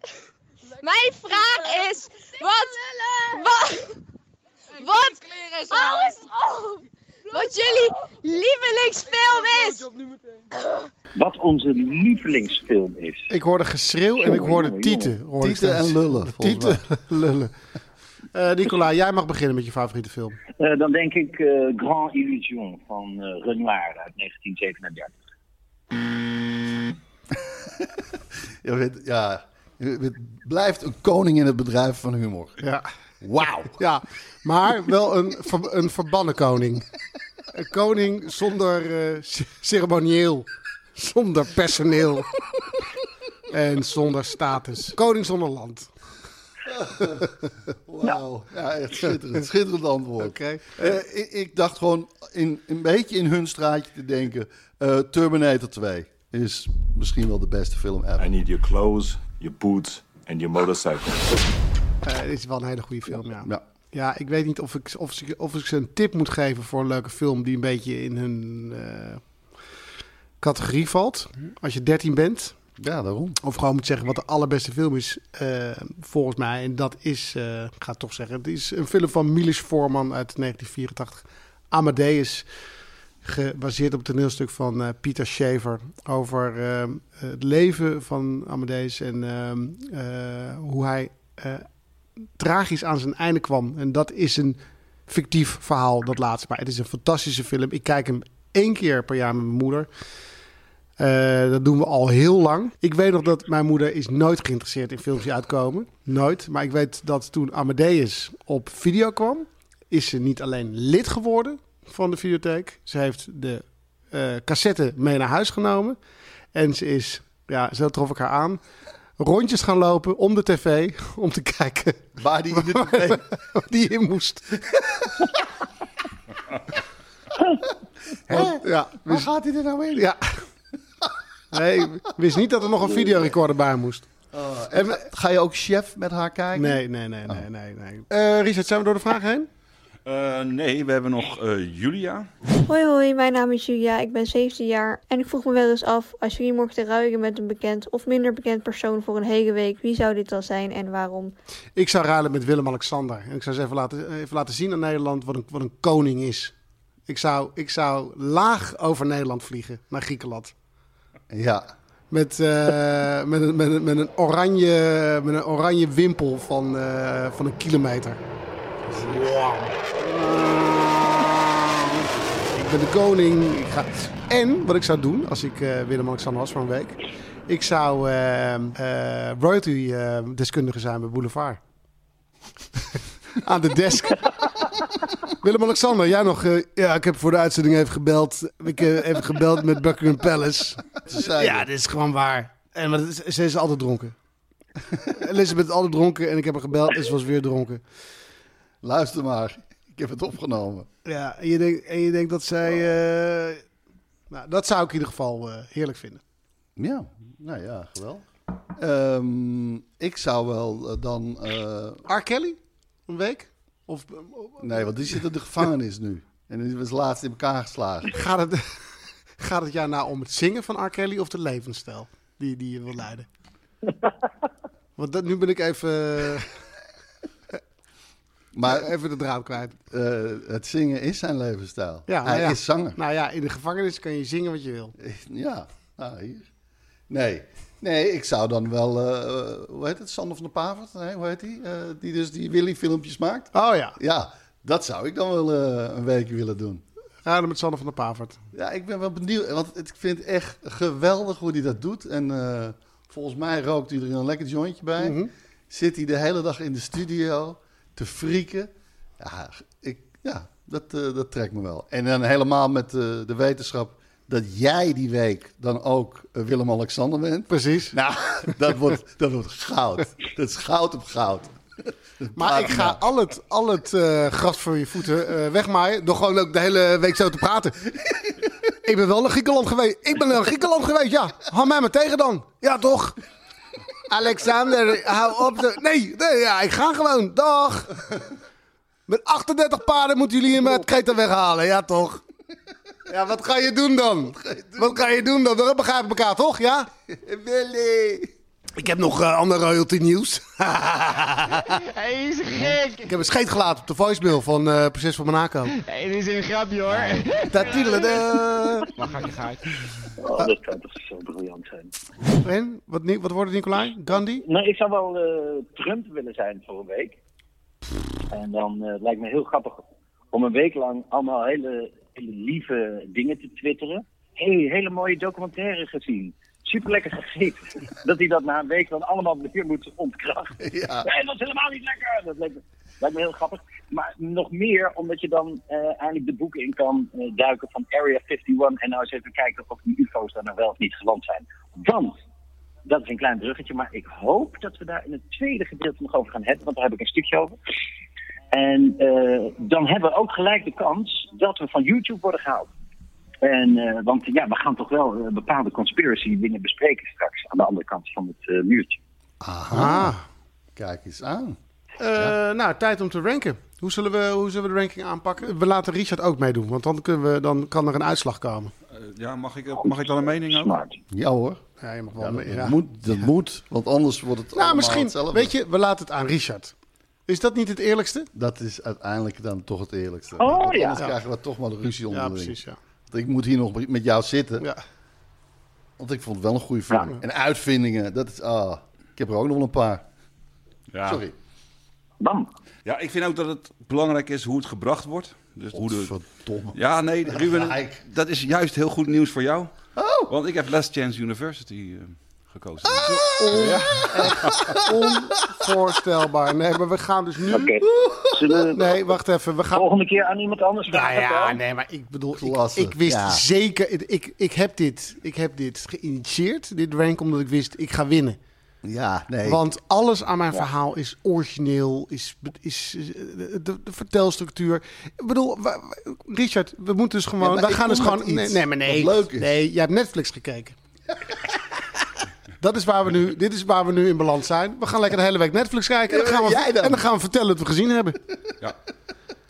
[0.80, 2.08] mijn vraag is:
[2.40, 2.68] wat.
[3.44, 3.96] Wat.
[4.86, 5.22] Wat.
[5.68, 6.82] Alles op!
[7.32, 9.90] Wat jullie lievelingsfilm is!
[11.14, 13.26] Wat onze lievelingsfilm is.
[13.28, 15.22] Ik hoorde geschreeuw en ik hoorde tieten.
[15.22, 17.52] hoorde Tieten en lullen, Tieten, lullen.
[18.32, 20.34] Eh Nicola, jij mag beginnen met je favoriete film.
[20.58, 25.29] Eh, dan denk ik eh, Grand Illusion van Renoir uit 1937.
[28.64, 29.46] Je bent, ja,
[29.78, 30.18] je bent-
[30.48, 32.50] blijft een koning in het bedrijf van humor.
[32.56, 32.84] Ja.
[33.18, 33.62] Wauw.
[33.78, 34.02] Ja,
[34.44, 36.84] maar wel een, ver- een verbannen koning.
[37.52, 39.22] Een koning zonder eh,
[39.62, 40.44] ceremonieel,
[40.94, 42.24] zonder personeel
[43.52, 44.92] en zonder status.
[44.94, 45.90] Koning zonder land.
[47.86, 48.44] Wauw.
[48.54, 49.46] Ja, echt schitterend.
[49.46, 50.40] Schitterend antwoord.
[50.40, 54.48] Eh, ik, ik dacht gewoon in, een beetje in hun straatje te denken.
[54.78, 58.26] eh, Terminator 2 is misschien wel de beste film ever.
[58.26, 61.12] I need your clothes, your boots and your motorcycle.
[62.00, 63.44] Eh, dit is wel een hele goede film, ja.
[63.48, 63.64] Ja.
[63.92, 66.64] Ja, ik weet niet of ik, of, ze- of ik ze een tip moet geven
[66.64, 69.16] voor een leuke film die een beetje in hun eh,
[70.40, 71.30] categorie valt.
[71.62, 72.56] Als je 13 bent.
[72.82, 73.32] Ja, daarom.
[73.44, 76.64] Of gewoon moet zeggen wat de allerbeste film is, eh, volgens mij.
[76.64, 80.14] En dat is, eh, ik ga toch zeggen, het is een film van Milos Forman
[80.14, 81.26] uit 1984.
[81.70, 82.46] Amadeus,
[83.20, 85.80] gebaseerd op het toneelstuk van eh, Peter Shaver.
[86.04, 86.54] Over
[87.16, 89.24] het leven van Amadeus en
[90.58, 91.10] hoe hij
[92.36, 93.74] tragisch aan zijn einde kwam.
[93.78, 94.58] En dat is een
[95.06, 96.46] fictief verhaal, dat laatste.
[96.50, 97.72] Maar het is een fantastische film.
[97.72, 98.22] Ik kijk hem
[98.52, 99.88] één keer per jaar met mijn moeder.
[101.00, 102.74] Eh, dat doen we al heel lang.
[102.80, 105.88] Ik weet nog dat mijn moeder is nooit geïnteresseerd in films die uitkomen.
[106.04, 106.48] Nooit.
[106.48, 109.38] Maar ik weet dat toen Amadeus op video kwam,
[109.88, 112.80] is ze niet alleen lid geworden van de videotheek.
[112.84, 113.64] Ze heeft de
[114.10, 115.98] eh, cassette mee naar huis genomen.
[116.52, 118.62] En ze is, ja, zo trof ik haar aan,
[119.18, 123.18] rondjes gaan lopen om de tv om te kijken waar die in de tv
[123.74, 124.42] die in moest.
[128.28, 129.96] Ja, Waar wist, gaat hij er nou in?
[129.96, 130.18] ja.
[131.50, 134.08] Nee, ik wist niet dat er nog een videorecorder bij moest.
[134.70, 136.62] En ga je ook chef met haar kijken?
[136.62, 137.76] Nee, nee, nee, nee, nee.
[137.76, 138.04] nee.
[138.08, 139.48] Eh, Richard, zijn we door de vraag heen?
[140.04, 142.28] Eh, nee, we hebben nog eh, Julia.
[142.68, 145.70] Hoi hoi, mijn naam is Julia, ik ben 17 jaar en ik vroeg me wel
[145.70, 149.24] eens af, als jullie mochten ruilen met een bekend of minder bekend persoon voor een
[149.24, 151.34] hele week, wie zou dit dan zijn en waarom?
[151.74, 153.24] Ik zou ruilen met Willem-Alexander.
[153.30, 155.78] En ik zou ze even laten, even laten zien aan Nederland wat een, wat een
[155.80, 156.54] koning is.
[157.06, 160.54] Ik zou, ik zou laag over Nederland vliegen naar Griekenland.
[161.34, 161.64] Ja.
[162.08, 167.46] Met, eh, met, een, met, met, een oranje, met een oranje wimpel van, eh, van
[167.46, 168.12] een kilometer.
[172.58, 173.58] Ik ben de koning.
[173.58, 173.86] Ik ga...
[174.28, 177.14] En wat ik zou doen als ik eh, Willem-Alexander was voor een week.
[177.46, 178.10] Ik zou
[179.40, 181.58] royalty-deskundige zijn bij Boulevard.
[183.44, 184.08] Aan de desk.
[185.42, 186.44] Willem-Alexander, jij nog...
[186.44, 188.50] eh, ja, ik heb voor de uitzending even gebeld.
[188.64, 190.76] Ik heb even gebeld met Buckingham Palace.
[191.28, 192.58] Ja, dit is gewoon waar.
[192.72, 194.16] En maar ze is altijd dronken.
[195.20, 197.84] Elizabeth is altijd dronken en ik heb haar gebeld en ze was weer dronken.
[198.80, 199.58] Luister maar,
[199.94, 200.86] ik heb het opgenomen.
[201.04, 202.72] Ja, en je denkt, en je denkt dat zij...
[202.72, 203.56] eh,
[204.28, 206.22] nou, dat zou ik in ieder geval eh, heerlijk vinden.
[206.74, 207.06] Ja,
[207.38, 208.22] nou ja, geweldig.
[208.80, 211.38] Ehm, ik zou wel eh, dan...
[211.44, 212.22] eh, R.
[212.24, 212.56] Kelly?
[213.10, 213.52] Een week?
[213.86, 214.06] Of,
[214.62, 216.24] nee, want die zit in de gevangenis nu.
[216.48, 218.14] En die was laatst in elkaar geslagen.
[218.14, 218.54] Gaat het,
[219.48, 220.90] gaat het jou nou om het zingen van R.
[220.90, 222.08] Kelly of de levensstijl
[222.38, 223.28] die, die je wil leiden?
[224.96, 226.38] Want dat, nu ben ik even...
[228.54, 229.74] Maar even de draad kwijt.
[229.92, 232.04] eh, het zingen is zijn levensstijl.
[232.06, 232.50] Ja, Hij nou ja.
[232.50, 232.94] is zanger.
[232.96, 234.94] Nou ja, in de gevangenis kan je zingen wat je wil.
[235.30, 236.52] Ja, nou, hier.
[237.10, 237.42] Nee.
[237.80, 240.94] nee, ik zou dan wel, eh, hoe heet het, Sander van der Pavert?
[240.94, 241.62] Nee, hoe heet die?
[241.62, 243.50] Eh, die dus die Willy-filmpjes maakt.
[243.56, 243.96] Oh ja.
[243.98, 246.84] Ja, dat zou ik dan wel eh, een weekje willen doen.
[247.24, 248.40] Raden met Sander van der Pavert.
[248.52, 252.06] Ja, ik ben wel benieuwd, want ik vind het echt geweldig hoe hij dat doet.
[252.06, 252.68] En eh,
[253.08, 255.10] volgens mij rookt hij er een lekker jointje bij.
[255.10, 255.26] Mhm.
[255.68, 257.60] Zit hij de hele dag in de studio
[257.94, 258.70] te frieken.
[259.18, 259.50] Ja,
[259.80, 261.86] ik, ja dat, eh, dat trekt me wel.
[261.90, 263.99] En dan helemaal met eh, de wetenschap
[264.30, 267.48] dat jij die week dan ook eh, Willem-Alexander bent.
[267.48, 267.92] Precies.
[267.92, 268.14] Nou,
[268.58, 270.06] dat wordt, dat wordt goud.
[270.36, 271.46] Dat is goud op goud.
[272.36, 276.06] Maar ik ga al het, al het eh, gras voor je voeten eh, wegmaaien.
[276.06, 277.74] Door gewoon ook de hele week zo te praten.
[278.82, 279.98] ik ben wel naar Griekenland geweest.
[280.02, 281.32] Ik ben naar Griekenland geweest, ja.
[281.40, 282.46] Hou mij maar tegen dan.
[282.60, 283.14] Ja, toch?
[284.08, 285.60] Alexander, hou op.
[285.60, 285.78] De...
[285.82, 287.34] Nee, nee, ja, ik ga gewoon.
[287.34, 287.86] Dag.
[289.06, 291.66] Met 38 paarden moeten jullie hem uit Kreta weghalen.
[291.66, 292.24] Ja, toch?
[293.12, 294.36] Ja, wat ga je doen dan?
[294.70, 295.56] Wat ga je doen dan?
[295.56, 296.60] We begrijpen elkaar, toch?
[296.60, 296.88] Ja?
[297.46, 298.30] Willy.
[298.76, 300.42] Ik heb nog eh, ander royalty nieuws.
[302.00, 303.00] Hij is gek.
[303.00, 305.64] Ik heb een scheet gelaten op de voicemail van eh Prinses van Monaco.
[305.86, 307.50] Hey, dit is een grapje hoor.
[307.52, 308.88] Tatielede.
[308.96, 309.58] Mag ik gaat.
[310.16, 311.90] Oh, dat kan toch zo briljant zijn.
[312.48, 312.82] En?
[312.86, 314.02] Wat, wat wordt het, Nicolai?
[314.06, 314.42] Gandhi?
[314.46, 317.18] Nou, ik zou wel eh, Trump willen zijn voor een week.
[318.30, 319.74] En dan eh, lijkt me heel grappig
[320.30, 324.06] om een week lang allemaal hele, hele lieve dingen te twitteren.
[324.34, 326.34] hey, hele mooie documentaire gezien.
[326.62, 327.88] Super lekker gegeten.
[328.08, 330.80] dat hij dat na een week dan allemaal weer moet ontkrachten.
[330.80, 331.04] Ja.
[331.14, 332.22] Nee, dat is helemaal niet lekker.
[332.26, 332.62] Dat lijkt me,
[333.00, 333.62] lijkt me heel grappig.
[333.88, 337.86] Maar nog meer omdat je dan eh, eindelijk de boeken in kan eh, duiken van
[337.90, 338.82] Area 51.
[338.82, 341.48] En nou eens even kijken of die UFO's daar nou wel of niet geland zijn.
[341.74, 342.28] Want
[342.84, 346.04] dat is een klein bruggetje, maar ik hoop dat we daar in het tweede gedeelte
[346.04, 347.58] nog over gaan hebben, want daar heb ik een stukje over.
[348.50, 352.68] En eh, dan hebben we ook gelijk de kans dat we van YouTube worden gehaald.
[353.40, 357.58] En, eh, want ja, we gaan toch wel eh, bepaalde conspiracy dingen bespreken straks aan
[357.58, 359.00] de andere kant van het eh, muurtje.
[359.38, 360.06] Aha.
[360.08, 360.16] Ah.
[360.74, 361.58] Kijk eens aan.
[361.98, 363.58] Eh, Nou, tijd om te ranken.
[363.78, 365.58] Hoe zullen, we, hoe zullen we de ranking aanpakken?
[365.60, 368.72] We laten Richard ook meedoen, want dan, kunnen we, dan kan er een uitslag komen.
[368.92, 370.86] Eh, ja, mag ik, mag ik dan een mening ook?
[371.08, 371.58] Ja hoor.
[371.82, 372.70] Ja, je mag wel Ja, mee- dat, ja.
[372.70, 375.34] Moet, dat moet, want anders wordt het Nou, misschien, hetzelfde.
[375.34, 376.76] weet je, we laten het aan Richard.
[377.30, 378.26] Is dat niet het eerlijkste?
[378.32, 380.38] Dat is uiteindelijk dan toch het eerlijkste.
[380.38, 380.82] Oh, Want ja.
[380.82, 381.06] Anders Ja.
[381.06, 382.46] krijgen we toch maar de ruzie Ja, onderling.
[382.46, 382.78] precies, ja.
[383.10, 384.64] Want ik moet hier nog met jou zitten.
[384.64, 384.78] Ja.
[385.96, 387.18] Want ik vond het wel een goede film.
[387.20, 388.42] En uitvindingen, dat is...
[388.42, 388.78] Ah,
[389.12, 390.06] ik heb er ook nog wel een paar.
[390.84, 391.08] Ja.
[391.10, 391.34] Sorry.
[392.18, 392.50] Bam.
[392.84, 395.36] Ja, ik vind ook dat het belangrijk is hoe het gebracht wordt.
[395.54, 396.20] Dus hoe de...
[396.74, 399.66] Ja, nee, Ruben, dat is juist heel goed nieuws voor jou.
[399.96, 400.30] Oh.
[400.32, 402.06] Want ik heb Last Chance University eh,
[402.52, 402.90] gekozen.
[405.02, 406.56] Onvoorstelbaar.
[406.56, 407.52] Nee, maar we gaan dus nu...
[407.52, 409.56] We Nee, wacht even.
[409.56, 409.78] We gaan...
[409.78, 411.22] volgende keer aan iemand anders Nou vragen?
[411.22, 411.58] ja, dan?
[411.58, 413.30] nee, maar ik bedoel, ik, ik wist Ja.
[413.30, 414.10] zeker...
[414.12, 418.08] Ik, ik, heb dit, ik heb dit geïnitieerd, dit rank, omdat ik wist, ik ga
[418.08, 418.38] winnen.
[418.82, 419.50] Ja, nee.
[419.50, 423.04] Want alles aan mijn verhaal is origineel, is, is eh,
[423.38, 424.84] de, de, de vertelstructuur.
[425.18, 425.58] Ik bedoel,
[426.26, 427.56] Richard, we moeten dus gewoon...
[427.56, 428.34] Ja, we gaan dus gewoon...
[428.34, 429.06] Nee, iets nee, maar nee.
[429.06, 429.40] leuk is.
[429.40, 430.76] Nee, jij hebt Netflix gekeken.
[432.60, 434.76] Dat is waar we nu, dit is waar we nu in balans zijn.
[434.80, 436.18] We gaan lekker de hele week Netflix kijken.
[436.18, 436.44] En dan gaan
[436.74, 436.80] we?
[436.80, 438.22] En dan gaan we vertellen dat we gezien hebben.
[438.60, 438.76] Ja.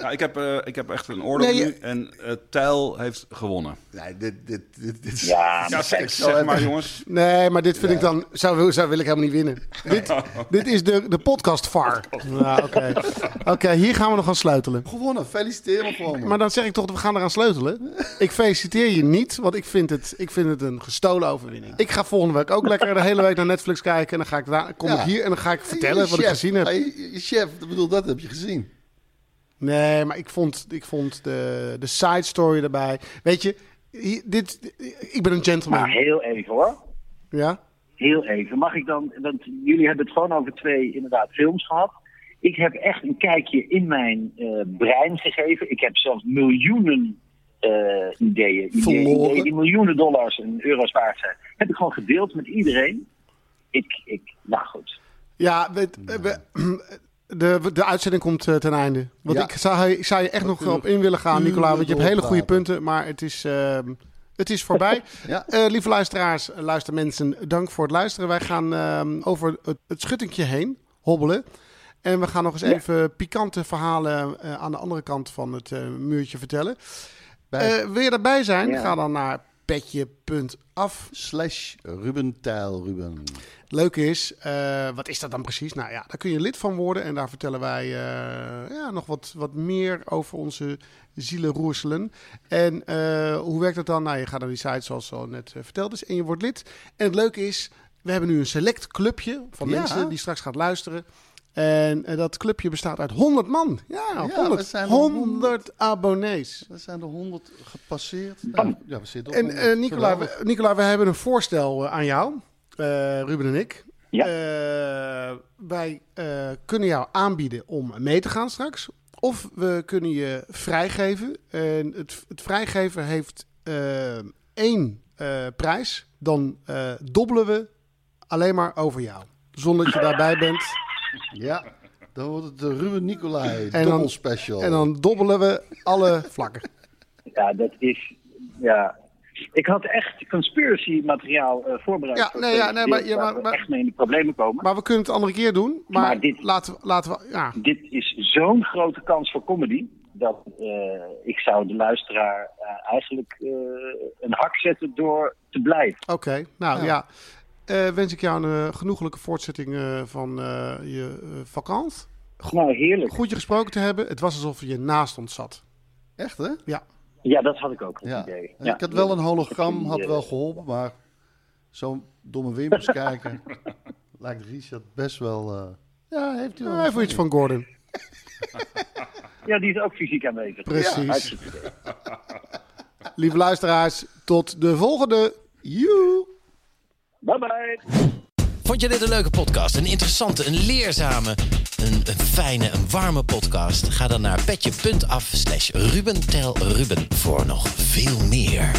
[0.02, 2.97] Ja, ik heb, eh, ik heb echt een oorlog Nee, je- nu en uh, Tijl
[2.97, 3.76] heeft gewonnen.
[3.91, 5.22] Nee, dit, dit, dit, dit is...
[5.22, 7.04] Ja, Ja, maar zeg, maar jongens.
[7.06, 8.26] Nee, maar dit vind ik dan...
[8.32, 9.58] Zou, zou wil ik helemaal niet winnen.
[9.84, 10.14] Dit,
[10.50, 12.04] dit is de, de podcast VAR.
[12.39, 12.93] Ja, Oké,
[13.45, 14.84] Oké, hier gaan we nog aan sleutelen.
[14.88, 16.26] Gewonnen, feliciteer me me.
[16.26, 17.93] Maar dan zeg ik toch dat we gaan eraan sleutelen.
[18.20, 21.74] Ik feliciteer je niet, want ik vind het, ik vind het een gestolen overwinning.
[21.78, 24.12] Ik ga volgende week ook lekker de hele week naar Netflix kijken.
[24.12, 24.95] En dan ga ik daar, kom Ja.
[25.00, 26.68] ik hier en dan ga ik vertellen wat ik gezien heb.
[26.68, 28.70] Je chef, ik bedoel, dat heb je gezien.
[29.60, 32.99] Nee, maar ik vond, ik vond de, de side story erbij.
[33.24, 33.55] Weet je,
[34.26, 34.74] dit,
[35.12, 35.80] ik ben een gentleman.
[35.80, 36.76] Maar heel even hoor.
[37.30, 37.60] Ja?
[37.95, 38.57] Heel even.
[38.57, 41.91] Mag ik dan, want jullie hebben het gewoon over twee inderdaad films gehad.
[42.39, 45.72] Ik heb echt een kijkje in mijn eh, brein gegeven.
[45.72, 47.20] Ik heb zelfs miljoenen
[47.60, 47.72] eh,
[48.18, 51.36] ideeën, ideeën, ideeën die miljoenen dollars en euro's waard zijn.
[51.57, 53.07] Heb ik gewoon gedeeld met iedereen.
[53.70, 54.99] Ik, ik, nou goed.
[55.36, 55.89] Ja, we,
[56.22, 56.39] we-
[57.38, 59.07] de, de uitzending komt eh, ten einde.
[59.21, 59.43] Want Ja.
[59.43, 61.75] ik, zou, ik zou je echt nog op in willen gaan, Nicola.
[61.75, 63.93] Want je hebt hele goede punten, maar het is, ehm,
[64.36, 65.01] het is voorbij.
[65.27, 65.47] Ja.
[65.47, 68.30] Eh, lieve luisteraars, eh, luistermensen, dank voor het luisteren.
[68.30, 71.45] Wij gaan ehm, over het, het schuttingje heen hobbelen.
[72.01, 76.38] En we gaan nog eens even pikante verhalen aan de andere kant van het muurtje
[76.38, 76.75] vertellen.
[77.91, 78.77] Wil je daarbij zijn?
[78.77, 79.39] Ga dan naar
[79.70, 81.09] petje.af.
[81.11, 83.24] Slash Ruben Ruben.
[83.67, 85.74] Leuk is, eh, wat is dat dan precies?
[85.74, 89.05] Nou ja, daar kun je lid van worden en daar vertellen wij eh, ja, nog
[89.05, 90.80] wat, wat meer over onze
[91.15, 92.11] zielenroerselen.
[92.47, 94.03] En eh, hoe werkt dat dan?
[94.03, 96.63] Nou, je gaat naar die site zoals zo net verteld is en je wordt lid.
[96.95, 99.80] En het leuke is, we hebben nu een select clubje van Ja.
[99.80, 101.05] mensen die straks gaat luisteren.
[101.54, 103.80] En eh, dat clubje bestaat uit 100 man.
[103.88, 106.66] Ja, we 100, zijn er 100 abonnees.
[106.70, 108.39] We zijn de 100 gepasseerd.
[108.52, 109.66] Nou, ja, we zitten op En 100.
[109.68, 112.34] eh Nicola, we, Nicola, we hebben een voorstel eh, aan jou,
[112.76, 113.86] eh, Ruben en ik.
[114.10, 114.26] Ja.
[114.26, 118.89] Eh, wij eh, kunnen jou aanbieden om mee te gaan straks.
[119.20, 121.38] Of we kunnen je vrijgeven.
[121.50, 124.18] En het, het vrijgeven heeft eh,
[124.54, 126.08] één eh, prijs.
[126.18, 127.68] Dan eh, dobbelen we
[128.28, 129.24] alleen maar over jou.
[129.52, 130.64] Zonder dat je daarbij bent.
[131.32, 131.64] Ja,
[132.14, 134.62] dan wordt het de Ruben Nicolai En Double dan- Special.
[134.62, 136.70] En dan dobbelen we alle vlakken.
[137.34, 138.14] Ja, dat is.
[138.60, 138.97] Ja.
[139.53, 142.18] Ik had echt conspiracy materiaal eh, voorbereid.
[142.18, 144.36] Ja, voor nee, ja, nee, maar- ja, maar- we maar- echt mee in de problemen
[144.36, 144.64] komen.
[144.64, 145.84] Maar we kunnen het een andere keer doen.
[145.88, 147.28] Maar, Maar dit- laten, we, laten we...
[147.32, 149.86] Ja, Dit is zo'n grote kans voor comedy.
[150.12, 150.68] Dat eh,
[151.24, 153.49] ik zou de luisteraar eh, eigenlijk eh,
[154.20, 155.97] een hak zetten door te blijven.
[156.14, 156.86] Oké, nou ja.
[156.86, 157.05] Ja.
[157.70, 162.03] Eh, wens ik jou een eh, genoeglijke voortzetting eh, van eh, je uh, vakantie.
[162.51, 163.13] Nou, heerlijk.
[163.13, 164.07] Goed je gesproken te hebben.
[164.07, 165.63] Het was alsof je naast ons zat.
[166.15, 166.49] Echt, hè?
[166.65, 166.84] Ja.
[167.22, 168.22] Ja, dat had ik ook het Ja.
[168.22, 168.55] idee.
[168.59, 168.74] Ja.
[168.74, 170.93] Ik had wel een hologram, had wel geholpen, maar
[171.70, 173.41] zo'n domme wimpers kijken
[174.20, 175.55] lijkt Richard best wel...
[175.55, 175.63] eh,
[176.09, 176.78] ja, heeft hij wel.
[176.78, 177.65] Ja, even iets van Gordon.
[179.45, 180.63] Ja, die is ook fysiek aanwezig.
[180.63, 181.36] Precies.
[183.15, 185.36] Lieve luisteraars, tot de volgende.
[185.61, 186.09] Joe.
[188.70, 189.76] Vond je dit een leuke podcast?
[189.76, 191.36] Een interessante, een leerzame,
[191.76, 193.89] een, een fijne, een warme podcast?
[193.89, 198.72] Ga dan naar petje.af slash Ruben Tel Ruben voor nog veel meer.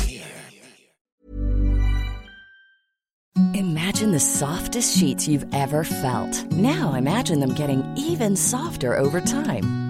[3.53, 6.51] Imagine the softest sheets you've ever felt.
[6.51, 9.90] Now imagine them getting even softer over time.